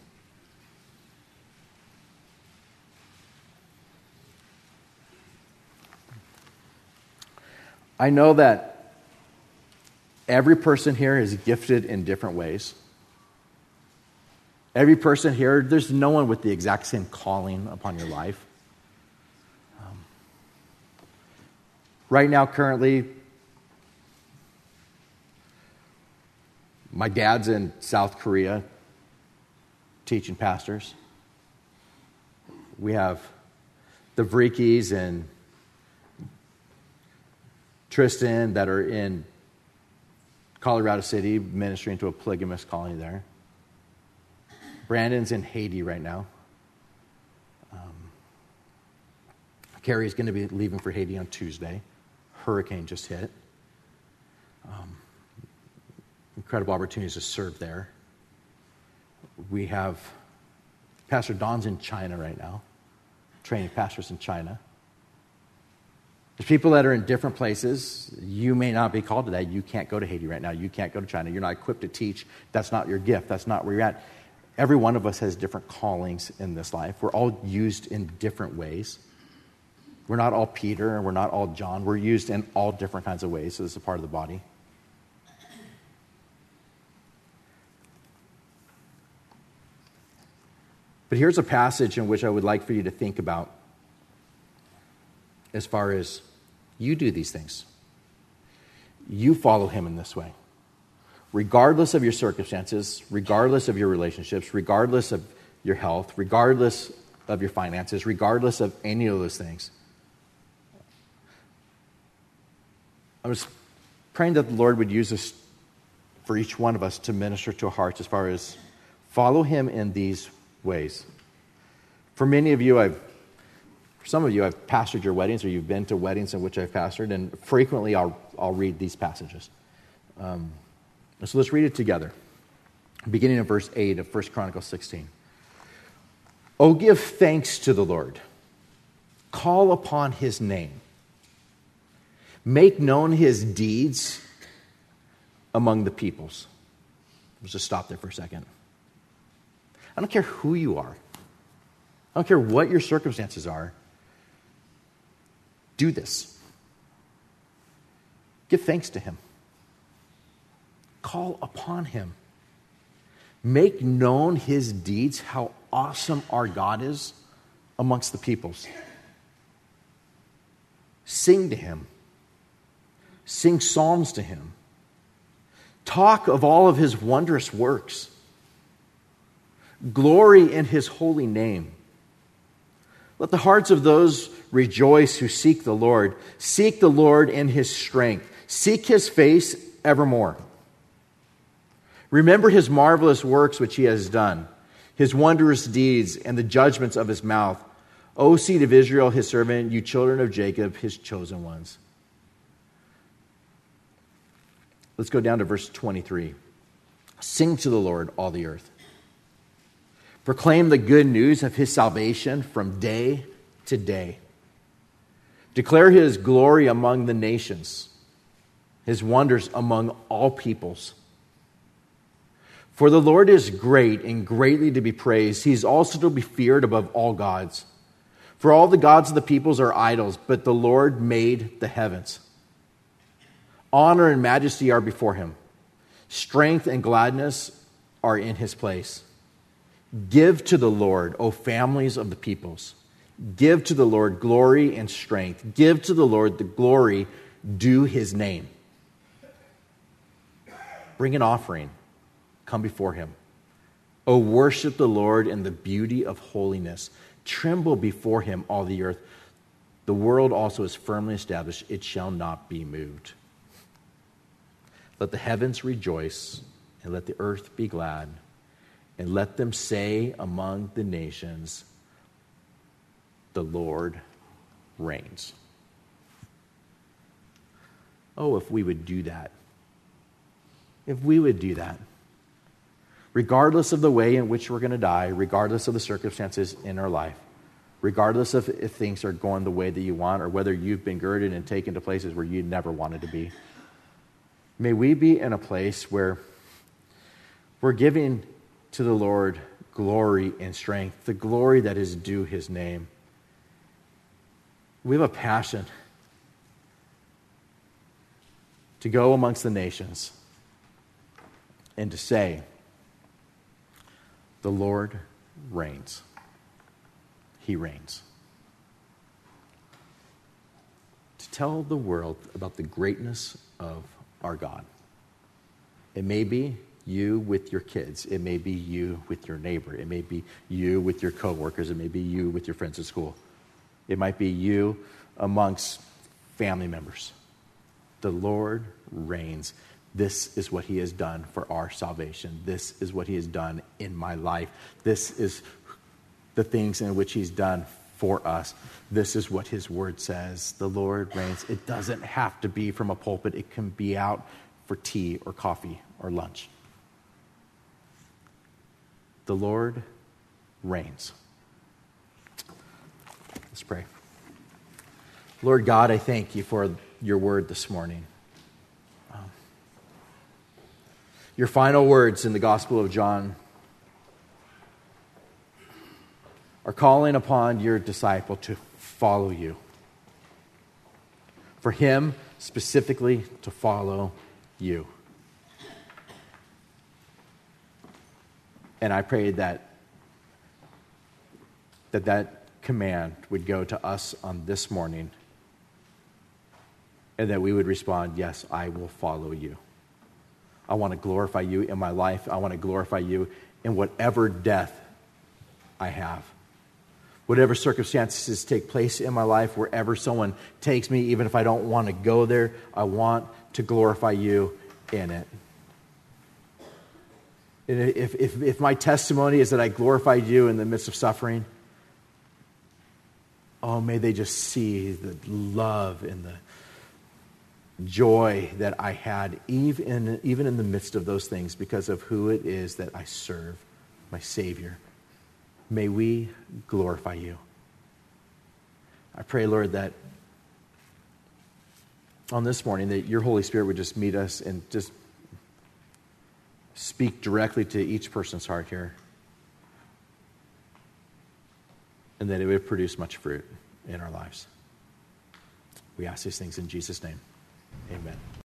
I 7.99 8.11
know 8.11 8.35
that 8.35 8.76
every 10.29 10.57
person 10.57 10.95
here 10.95 11.19
is 11.19 11.35
gifted 11.35 11.85
in 11.85 12.05
different 12.05 12.37
ways. 12.37 12.75
Every 14.75 14.97
person 14.97 15.35
here, 15.35 15.63
there's 15.63 15.91
no 15.91 16.11
one 16.11 16.29
with 16.29 16.43
the 16.43 16.51
exact 16.51 16.87
same 16.87 17.07
calling 17.07 17.67
upon 17.69 17.99
your 17.99 18.09
life. 18.09 18.45
Um, 19.81 19.99
right 22.11 22.29
now, 22.29 22.45
currently, 22.45 23.07
My 26.97 27.11
dad's 27.11 27.49
in 27.49 27.75
South 27.81 28.21
Korea 28.21 28.63
teaching 30.07 30.35
pastors. 30.35 30.95
We 32.79 32.95
have 32.95 33.21
the 34.15 34.25
Vrikis 34.25 34.93
and 34.93 35.29
Tristan 37.91 38.55
that 38.55 38.71
are 38.71 38.89
in 38.89 39.27
Colorado 40.67 41.01
City 41.01 41.39
ministering 41.39 41.97
to 41.97 42.09
a 42.09 42.13
polygamous 42.13 42.65
colony 42.65 42.97
there. 42.97 43.23
Brandon's 44.89 45.31
in 45.31 45.45
Haiti 45.45 45.85
right 45.85 46.03
now. 46.03 46.27
Um, 47.73 48.11
Carrie's 49.85 50.13
going 50.13 50.27
to 50.27 50.33
be 50.33 50.49
leaving 50.49 50.81
for 50.81 50.91
Haiti 50.91 51.19
on 51.19 51.29
Tuesday. 51.29 51.81
Hurricane 52.33 52.85
just 52.85 53.07
hit. 53.07 53.31
Um, 54.67 54.97
incredible 56.37 56.75
opportunities 56.75 57.15
to 57.15 57.21
serve 57.21 57.61
there. 57.61 57.89
We 59.49 59.67
have 59.67 60.01
Pastor 61.07 61.35
Don's 61.35 61.67
in 61.67 61.79
China 61.79 62.17
right 62.17 62.37
now, 62.37 62.61
training 63.45 63.69
pastors 63.69 64.11
in 64.11 64.19
China. 64.19 64.59
There's 66.37 66.49
people 66.49 66.73
that 66.73 66.85
are 66.85 66.93
in 66.93 67.07
different 67.07 67.37
places. 67.37 68.15
You 68.21 68.55
may 68.55 68.71
not 68.71 68.93
be 68.93 69.01
called 69.01 69.25
to 69.27 69.31
that. 69.33 69.49
You 69.49 69.63
can't 69.63 69.89
go 69.89 69.99
to 69.99 70.07
Haiti 70.07 70.27
right 70.27 70.43
now. 70.43 70.51
You 70.51 70.69
can't 70.69 70.93
go 70.93 71.01
to 71.01 71.07
China. 71.07 71.31
You're 71.31 71.41
not 71.41 71.53
equipped 71.53 71.81
to 71.81 71.89
teach. 71.89 72.27
That's 72.53 72.73
not 72.73 72.89
your 72.89 72.99
gift. 72.99 73.27
That's 73.29 73.47
not 73.47 73.65
where 73.65 73.75
you're 73.75 73.83
at. 73.83 74.05
Every 74.59 74.77
one 74.77 74.97
of 74.97 75.07
us 75.07 75.19
has 75.21 75.35
different 75.35 75.69
callings 75.69 76.31
in 76.39 76.55
this 76.55 76.75
life. 76.75 76.97
We're 77.01 77.11
all 77.11 77.41
used 77.45 77.87
in 77.87 78.11
different 78.19 78.55
ways. 78.55 78.99
We're 80.09 80.17
not 80.17 80.35
all 80.35 80.47
Peter 80.47 80.97
and 80.97 81.05
we're 81.05 81.11
not 81.11 81.31
all 81.31 81.49
John. 81.49 81.85
We're 81.85 81.97
used 81.97 82.31
in 82.31 82.47
all 82.55 82.71
different 82.71 83.07
kinds 83.07 83.23
of 83.23 83.31
ways. 83.31 83.57
So 83.57 83.63
this 83.63 83.73
is 83.73 83.77
a 83.77 83.81
part 83.81 83.97
of 83.97 84.03
the 84.03 84.09
body. 84.09 84.41
But 91.09 91.19
here's 91.19 91.39
a 91.39 91.43
passage 91.43 91.99
in 91.99 92.09
which 92.09 92.25
I 92.25 92.29
would 92.29 92.45
like 92.45 92.65
for 92.65 92.73
you 92.73 92.83
to 92.83 92.91
think 92.91 93.19
about 93.19 93.51
as 95.55 95.65
far 95.65 95.93
as 95.93 96.21
you 96.79 96.97
do 96.97 97.11
these 97.11 97.31
things. 97.31 97.65
You 99.09 99.35
follow 99.35 99.67
him 99.67 99.87
in 99.87 99.97
this 99.97 100.17
way. 100.17 100.33
Regardless 101.33 101.95
of 101.95 102.03
your 102.03 102.13
circumstances, 102.13 103.03
regardless 103.11 103.69
of 103.69 103.77
your 103.77 103.89
relationships, 103.89 104.55
regardless 104.55 105.13
of 105.13 105.25
your 105.65 105.77
health, 105.77 106.13
regardless 106.17 106.93
of 107.29 107.41
your 107.41 107.51
finances, 107.51 108.07
regardless 108.07 108.61
of 108.61 108.75
any 108.85 109.07
of 109.07 109.19
those 109.19 109.37
things. 109.37 109.71
I 113.25 113.29
was 113.29 113.47
praying 114.15 114.35
that 114.35 114.45
the 114.45 114.55
Lord 114.55 114.79
would 114.79 114.91
use 114.91 115.11
this 115.11 115.35
for 116.25 116.37
each 116.37 116.59
one 116.59 116.77
of 116.77 116.83
us 116.83 116.99
to 117.01 117.13
minister 117.13 117.53
to 117.53 117.67
our 117.67 117.73
hearts 117.73 118.01
as 118.01 118.07
far 118.07 118.29
as 118.29 118.57
follow 119.11 119.43
him 119.43 119.69
in 119.69 119.93
these 119.93 120.29
ways. 120.63 121.05
For 122.15 122.27
many 122.27 122.53
of 122.53 122.63
you, 122.63 122.79
I've 122.79 123.01
for 124.07 124.11
some 124.11 124.25
of 124.25 124.33
you, 124.33 124.45
I've 124.45 124.69
pastored 124.69 125.03
your 125.03 125.15
weddings, 125.15 125.45
or 125.45 125.49
you've 125.49 125.67
been 125.67 125.85
to 125.87 125.97
weddings 125.97 126.33
in 126.33 126.41
which 126.41 126.59
I've 126.59 126.71
pastored, 126.71 127.13
and 127.13 127.37
frequently 127.41 127.97
I'll, 127.97 128.17
I'll 128.39 128.53
read 128.53 128.79
these 128.79 128.95
passages. 128.95 129.51
Um, 130.21 130.53
so 131.25 131.39
let's 131.39 131.53
read 131.53 131.65
it 131.65 131.75
together. 131.75 132.13
Beginning 133.11 133.39
in 133.39 133.43
verse 133.43 133.69
8 133.75 133.99
of 133.99 134.15
1 134.15 134.25
Chronicles 134.33 134.65
16. 134.67 135.09
Oh, 136.61 136.73
give 136.75 137.01
thanks 137.01 137.59
to 137.59 137.73
the 137.75 137.85
Lord. 137.85 138.21
Call 139.33 139.73
upon 139.73 140.13
his 140.13 140.41
name. 140.41 140.81
Make 142.45 142.79
known 142.79 143.11
his 143.11 143.43
deeds 143.43 144.23
among 145.53 145.83
the 145.83 145.91
peoples. 145.91 146.47
Let's 147.43 147.55
just 147.55 147.65
stop 147.65 147.89
there 147.89 147.99
for 147.99 148.07
a 148.07 148.13
second. 148.13 148.47
I 149.97 150.01
don't 150.01 150.13
care 150.13 150.23
who 150.23 150.55
you 150.55 150.79
are, 150.79 150.97
I 152.15 152.21
don't 152.21 152.29
care 152.29 152.39
what 152.39 152.71
your 152.71 152.79
circumstances 152.79 153.49
are. 153.49 153.73
Do 155.77 155.91
this. 155.91 156.39
Give 158.49 158.61
thanks 158.61 158.91
to 158.91 159.01
Him. 159.01 159.19
Call 161.03 161.39
upon 161.43 161.87
Him. 161.87 162.15
Make 163.47 163.81
known 163.81 164.35
his 164.35 164.73
deeds, 164.73 165.21
how 165.21 165.53
awesome 165.73 166.25
our 166.31 166.49
God 166.49 166.83
is 166.83 167.15
amongst 167.79 168.11
the 168.11 168.19
peoples. 168.19 168.67
Sing 171.05 171.51
to 171.51 171.55
him, 171.55 171.87
sing 173.25 173.61
psalms 173.61 174.11
to 174.15 174.23
him, 174.23 174.51
talk 175.85 176.27
of 176.27 176.43
all 176.43 176.67
of 176.67 176.77
his 176.77 177.01
wondrous 177.01 177.55
works, 177.55 178.11
glory 179.93 180.53
in 180.53 180.65
his 180.65 180.89
holy 180.89 181.29
name. 181.29 181.71
Let 183.19 183.31
the 183.31 183.37
hearts 183.39 183.71
of 183.71 183.83
those 183.83 184.31
rejoice 184.53 185.17
who 185.17 185.29
seek 185.29 185.65
the 185.65 185.75
Lord. 185.75 186.17
Seek 186.39 186.81
the 186.81 186.91
Lord 186.91 187.31
in 187.31 187.49
his 187.49 187.75
strength. 187.75 188.31
Seek 188.47 188.87
his 188.87 189.09
face 189.09 189.57
evermore. 189.85 190.37
Remember 192.11 192.51
his 192.51 192.71
marvelous 192.71 193.25
works 193.25 193.59
which 193.59 193.77
he 193.77 193.85
has 193.85 194.09
done, 194.09 194.47
his 194.95 195.15
wondrous 195.15 195.67
deeds, 195.67 196.17
and 196.17 196.39
the 196.39 196.43
judgments 196.43 196.97
of 196.97 197.09
his 197.09 197.25
mouth. 197.25 197.63
O 198.17 198.37
seed 198.37 198.63
of 198.63 198.73
Israel, 198.73 199.11
his 199.11 199.29
servant, 199.29 199.73
you 199.73 199.81
children 199.81 200.21
of 200.21 200.31
Jacob, 200.31 200.77
his 200.77 200.97
chosen 200.97 201.43
ones. 201.45 201.79
Let's 204.97 205.11
go 205.11 205.21
down 205.21 205.41
to 205.41 205.45
verse 205.45 205.69
23. 205.69 206.35
Sing 207.21 207.57
to 207.59 207.71
the 207.71 207.79
Lord, 207.79 208.11
all 208.17 208.31
the 208.31 208.47
earth. 208.47 208.71
Proclaim 210.27 210.71
the 210.71 210.77
good 210.77 211.07
news 211.07 211.45
of 211.45 211.55
his 211.55 211.73
salvation 211.73 212.43
from 212.43 212.81
day 212.81 213.25
to 213.67 213.77
day. 213.77 214.19
Declare 215.55 215.93
his 215.93 216.17
glory 216.17 216.67
among 216.67 217.07
the 217.07 217.15
nations, 217.15 217.91
his 218.85 219.05
wonders 219.05 219.49
among 219.55 219.97
all 220.09 220.33
peoples. 220.33 220.95
For 222.73 222.91
the 222.91 223.01
Lord 223.01 223.31
is 223.31 223.51
great 223.51 224.03
and 224.03 224.27
greatly 224.27 224.73
to 224.73 224.81
be 224.81 224.91
praised. 224.91 225.45
He 225.45 225.53
is 225.53 225.65
also 225.65 226.01
to 226.01 226.11
be 226.11 226.23
feared 226.23 226.65
above 226.65 226.91
all 226.93 227.13
gods. 227.13 227.65
For 228.39 228.51
all 228.51 228.67
the 228.67 228.77
gods 228.77 229.11
of 229.11 229.15
the 229.15 229.23
peoples 229.23 229.61
are 229.61 229.73
idols, 229.73 230.19
but 230.27 230.43
the 230.43 230.53
Lord 230.53 231.01
made 231.01 231.61
the 231.61 231.69
heavens. 231.69 232.19
Honor 233.73 234.11
and 234.11 234.23
majesty 234.23 234.73
are 234.73 234.81
before 234.81 235.15
him, 235.15 235.37
strength 236.09 236.67
and 236.67 236.83
gladness 236.83 237.65
are 238.03 238.19
in 238.19 238.35
his 238.35 238.57
place. 238.57 239.05
Give 240.11 240.45
to 240.45 240.57
the 240.59 240.71
Lord, 240.71 241.15
O 241.19 241.31
families 241.31 241.97
of 241.97 242.11
the 242.11 242.17
peoples. 242.17 242.75
Give 243.37 243.65
to 243.65 243.75
the 243.75 243.87
Lord 243.87 244.21
glory 244.21 244.77
and 244.77 244.91
strength. 244.91 245.55
Give 245.55 245.81
to 245.83 245.95
the 245.95 246.07
Lord 246.07 246.39
the 246.39 246.45
glory 246.45 247.07
due 247.57 247.85
his 247.85 248.13
name. 248.13 248.49
Bring 250.99 251.15
an 251.15 251.23
offering, 251.23 251.71
come 252.47 252.63
before 252.63 252.95
him. 252.95 253.15
O 254.07 254.19
worship 254.19 254.77
the 254.77 254.89
Lord 254.89 255.27
in 255.27 255.43
the 255.43 255.51
beauty 255.51 256.05
of 256.05 256.19
holiness. 256.19 256.91
Tremble 257.25 257.77
before 257.77 258.23
him, 258.23 258.45
all 258.49 258.65
the 258.65 258.83
earth. 258.83 258.99
The 259.87 259.95
world 259.95 260.33
also 260.33 260.63
is 260.63 260.75
firmly 260.75 261.15
established, 261.15 261.65
it 261.69 261.83
shall 261.83 262.11
not 262.11 262.49
be 262.49 262.65
moved. 262.65 263.13
Let 264.99 265.11
the 265.11 265.19
heavens 265.19 265.65
rejoice, 265.65 266.41
and 266.83 266.93
let 266.93 267.07
the 267.07 267.17
earth 267.19 267.55
be 267.57 267.69
glad 267.69 268.09
and 268.99 269.13
let 269.13 269.37
them 269.37 269.53
say 269.53 270.15
among 270.19 270.71
the 270.75 270.85
nations, 270.85 271.65
The 273.35 273.43
Lord 273.43 274.01
reigns. 274.79 275.33
Oh, 278.17 278.37
if 278.37 278.51
we 278.51 278.63
would 278.63 278.85
do 278.85 279.03
that. 279.03 279.31
If 280.87 281.03
we 281.03 281.19
would 281.19 281.39
do 281.39 281.55
that. 281.57 281.79
Regardless 283.13 283.73
of 283.73 283.81
the 283.81 283.91
way 283.91 284.17
in 284.17 284.29
which 284.29 284.51
we're 284.51 284.61
going 284.61 284.71
to 284.71 284.79
die, 284.79 285.07
regardless 285.07 285.69
of 285.69 285.75
the 285.75 285.81
circumstances 285.81 286.55
in 286.65 286.79
our 286.79 286.89
life, 286.89 287.17
regardless 287.81 288.35
of 288.35 288.49
if 288.49 288.73
things 288.73 289.05
are 289.05 289.13
going 289.13 289.45
the 289.45 289.51
way 289.51 289.71
that 289.71 289.81
you 289.81 289.95
want 289.95 290.23
or 290.23 290.29
whether 290.29 290.53
you've 290.53 290.85
been 290.85 290.99
girded 290.99 291.33
and 291.33 291.47
taken 291.47 291.75
to 291.75 291.81
places 291.81 292.15
where 292.15 292.25
you 292.25 292.43
never 292.43 292.71
wanted 292.71 293.03
to 293.03 293.07
be, 293.07 293.31
may 294.59 294.73
we 294.73 294.95
be 294.95 295.19
in 295.19 295.33
a 295.33 295.39
place 295.39 295.91
where 295.91 296.19
we're 297.61 297.73
giving 297.73 298.23
to 298.73 298.83
the 298.83 298.93
Lord 298.93 299.41
glory 299.73 300.33
and 300.41 300.55
strength, 300.55 301.05
the 301.05 301.15
glory 301.15 301.61
that 301.61 301.77
is 301.77 301.95
due 301.95 302.25
his 302.25 302.49
name. 302.49 302.89
We 304.85 304.97
have 304.97 305.03
a 305.03 305.09
passion 305.09 305.67
to 308.81 308.89
go 308.89 309.13
amongst 309.13 309.43
the 309.43 309.51
nations 309.51 310.13
and 311.77 311.91
to 311.91 311.99
say, 311.99 312.43
The 314.43 314.51
Lord 314.51 314.99
reigns. 315.51 316.03
He 317.41 317.55
reigns. 317.55 318.03
To 321.19 321.31
tell 321.31 321.63
the 321.63 321.77
world 321.77 322.17
about 322.35 322.57
the 322.57 322.63
greatness 322.63 323.37
of 323.61 323.85
our 324.23 324.37
God. 324.37 324.65
It 325.95 326.05
may 326.05 326.25
be 326.25 326.57
you 326.87 327.19
with 327.19 327.53
your 327.53 327.61
kids. 327.61 328.07
It 328.07 328.21
may 328.21 328.39
be 328.39 328.53
you 328.53 329.03
with 329.09 329.27
your 329.27 329.39
neighbor. 329.39 329.75
It 329.75 329.89
may 329.89 330.03
be 330.03 330.23
you 330.49 330.81
with 330.81 331.03
your 331.03 331.11
coworkers. 331.11 331.71
It 331.71 331.77
may 331.77 331.89
be 331.89 332.01
you 332.01 332.31
with 332.31 332.47
your 332.47 332.55
friends 332.55 332.79
at 332.79 332.85
school. 332.85 333.17
It 333.89 333.99
might 333.99 334.19
be 334.19 334.29
you 334.29 334.77
amongst 335.17 335.81
family 336.37 336.69
members. 336.69 337.13
The 338.01 338.11
Lord 338.11 338.65
reigns. 338.93 339.53
This 339.95 340.37
is 340.37 340.53
what 340.53 340.65
He 340.65 340.79
has 340.79 340.93
done 340.93 341.25
for 341.33 341.51
our 341.51 341.71
salvation. 341.71 342.41
This 342.45 342.81
is 342.81 342.93
what 342.93 343.09
He 343.09 343.17
has 343.17 343.27
done 343.27 343.63
in 343.79 343.97
my 343.97 344.15
life. 344.15 344.49
This 344.85 345.19
is 345.19 345.43
the 346.35 346.45
things 346.45 346.81
in 346.81 346.95
which 346.95 347.13
He's 347.13 347.31
done 347.31 347.67
for 347.97 348.27
us. 348.27 348.55
This 348.91 349.17
is 349.17 349.31
what 349.31 349.49
His 349.49 349.71
Word 349.71 349.99
says. 349.99 350.53
The 350.53 350.69
Lord 350.69 351.17
reigns. 351.17 351.45
It 351.49 351.67
doesn't 351.67 352.03
have 352.03 352.41
to 352.43 352.49
be 352.49 352.71
from 352.71 352.91
a 352.91 352.95
pulpit, 352.95 353.35
it 353.35 353.51
can 353.51 353.71
be 353.71 353.97
out 353.97 354.27
for 354.67 354.77
tea 354.77 355.19
or 355.25 355.33
coffee 355.33 355.81
or 356.01 356.11
lunch. 356.11 356.49
The 359.27 359.35
Lord 359.35 359.83
reigns. 360.63 361.13
Let's 363.51 363.63
pray. 363.63 363.85
Lord 365.43 365.67
God, 365.67 365.91
I 365.91 365.99
thank 365.99 366.35
you 366.35 366.43
for 366.43 366.71
your 367.03 367.19
word 367.19 367.49
this 367.49 367.69
morning. 367.69 368.07
Um, 369.13 369.31
your 371.37 371.49
final 371.49 371.87
words 371.87 372.25
in 372.25 372.33
the 372.33 372.39
Gospel 372.39 372.79
of 372.81 372.91
John 372.91 373.35
are 376.65 376.73
calling 376.73 377.15
upon 377.15 377.61
your 377.61 377.79
disciple 377.79 378.37
to 378.37 378.57
follow 378.79 379.31
you. 379.31 379.57
For 381.61 381.73
him 381.73 382.15
specifically 382.39 383.25
to 383.43 383.51
follow 383.51 384.13
you. 384.59 384.87
And 388.81 388.93
I 388.93 389.03
pray 389.03 389.31
that 389.33 389.69
that, 391.93 392.05
that 392.05 392.47
command 392.63 393.17
would 393.31 393.47
go 393.47 393.65
to 393.65 393.85
us 393.85 394.15
on 394.23 394.45
this 394.45 394.71
morning 394.71 395.11
and 397.19 397.31
that 397.31 397.41
we 397.41 397.53
would 397.53 397.67
respond, 397.67 398.19
Yes, 398.19 398.45
I 398.51 398.69
will 398.69 398.89
follow 398.89 399.33
you. 399.33 399.57
I 400.69 400.75
want 400.75 400.93
to 400.93 400.97
glorify 400.97 401.43
you 401.43 401.63
in 401.63 401.79
my 401.79 401.91
life. 401.91 402.29
I 402.29 402.37
want 402.37 402.53
to 402.53 402.59
glorify 402.59 402.99
you 402.99 403.29
in 403.65 403.77
whatever 403.77 404.29
death 404.29 404.79
I 405.79 405.89
have. 405.89 406.25
Whatever 407.27 407.55
circumstances 407.55 408.45
take 408.45 408.69
place 408.69 409.01
in 409.01 409.13
my 409.13 409.23
life, 409.23 409.57
wherever 409.57 409.97
someone 409.97 410.35
takes 410.61 410.91
me, 410.91 411.01
even 411.07 411.27
if 411.27 411.35
I 411.35 411.43
don't 411.43 411.69
want 411.69 411.87
to 411.89 411.93
go 411.93 412.27
there, 412.27 412.53
I 412.75 412.85
want 412.85 413.27
to 413.55 413.63
glorify 413.63 414.13
you 414.13 414.57
in 414.93 415.11
it. 415.11 415.27
If, 417.69 418.15
if, 418.15 418.43
if 418.43 418.61
my 418.61 418.75
testimony 418.75 419.41
is 419.41 419.51
that 419.51 419.61
I 419.61 419.69
glorified 419.69 420.27
you 420.27 420.49
in 420.49 420.57
the 420.57 420.65
midst 420.65 420.87
of 420.87 420.95
suffering, 420.95 421.45
oh, 423.63 423.81
may 423.81 423.99
they 423.99 424.13
just 424.13 424.37
see 424.39 424.93
the 424.93 425.17
love 425.29 426.05
and 426.05 426.25
the 426.25 426.35
joy 427.85 428.51
that 428.59 428.75
I 428.79 428.93
had, 428.93 429.41
even, 429.49 430.21
even 430.23 430.47
in 430.47 430.57
the 430.57 430.63
midst 430.63 430.95
of 430.95 431.05
those 431.05 431.27
things, 431.27 431.55
because 431.55 431.89
of 431.89 432.03
who 432.03 432.31
it 432.31 432.47
is 432.47 432.77
that 432.77 432.91
I 432.95 433.05
serve, 433.05 433.57
my 434.11 434.21
Savior. 434.21 434.79
May 435.69 435.89
we 435.89 436.29
glorify 436.69 437.15
you. 437.15 437.37
I 439.15 439.23
pray, 439.23 439.47
Lord, 439.47 439.73
that 439.73 439.93
on 442.33 442.45
this 442.45 442.65
morning, 442.65 442.89
that 442.91 443.07
your 443.07 443.21
Holy 443.21 443.43
Spirit 443.43 443.67
would 443.67 443.77
just 443.77 443.97
meet 443.97 444.15
us 444.15 444.41
and 444.41 444.69
just 444.71 444.93
speak 446.77 447.23
directly 447.23 447.65
to 447.65 447.81
each 447.81 448.11
person's 448.13 448.47
heart 448.47 448.69
here. 448.69 448.95
And 452.21 452.31
that 452.31 452.41
it 452.41 452.47
would 452.47 452.67
produce 452.67 452.99
much 452.99 453.17
fruit 453.17 453.45
in 453.89 454.01
our 454.01 454.11
lives. 454.11 454.47
We 455.99 456.07
ask 456.07 456.25
these 456.25 456.39
things 456.39 456.59
in 456.59 456.69
Jesus' 456.69 457.03
name. 457.03 457.21
Amen. 457.91 458.17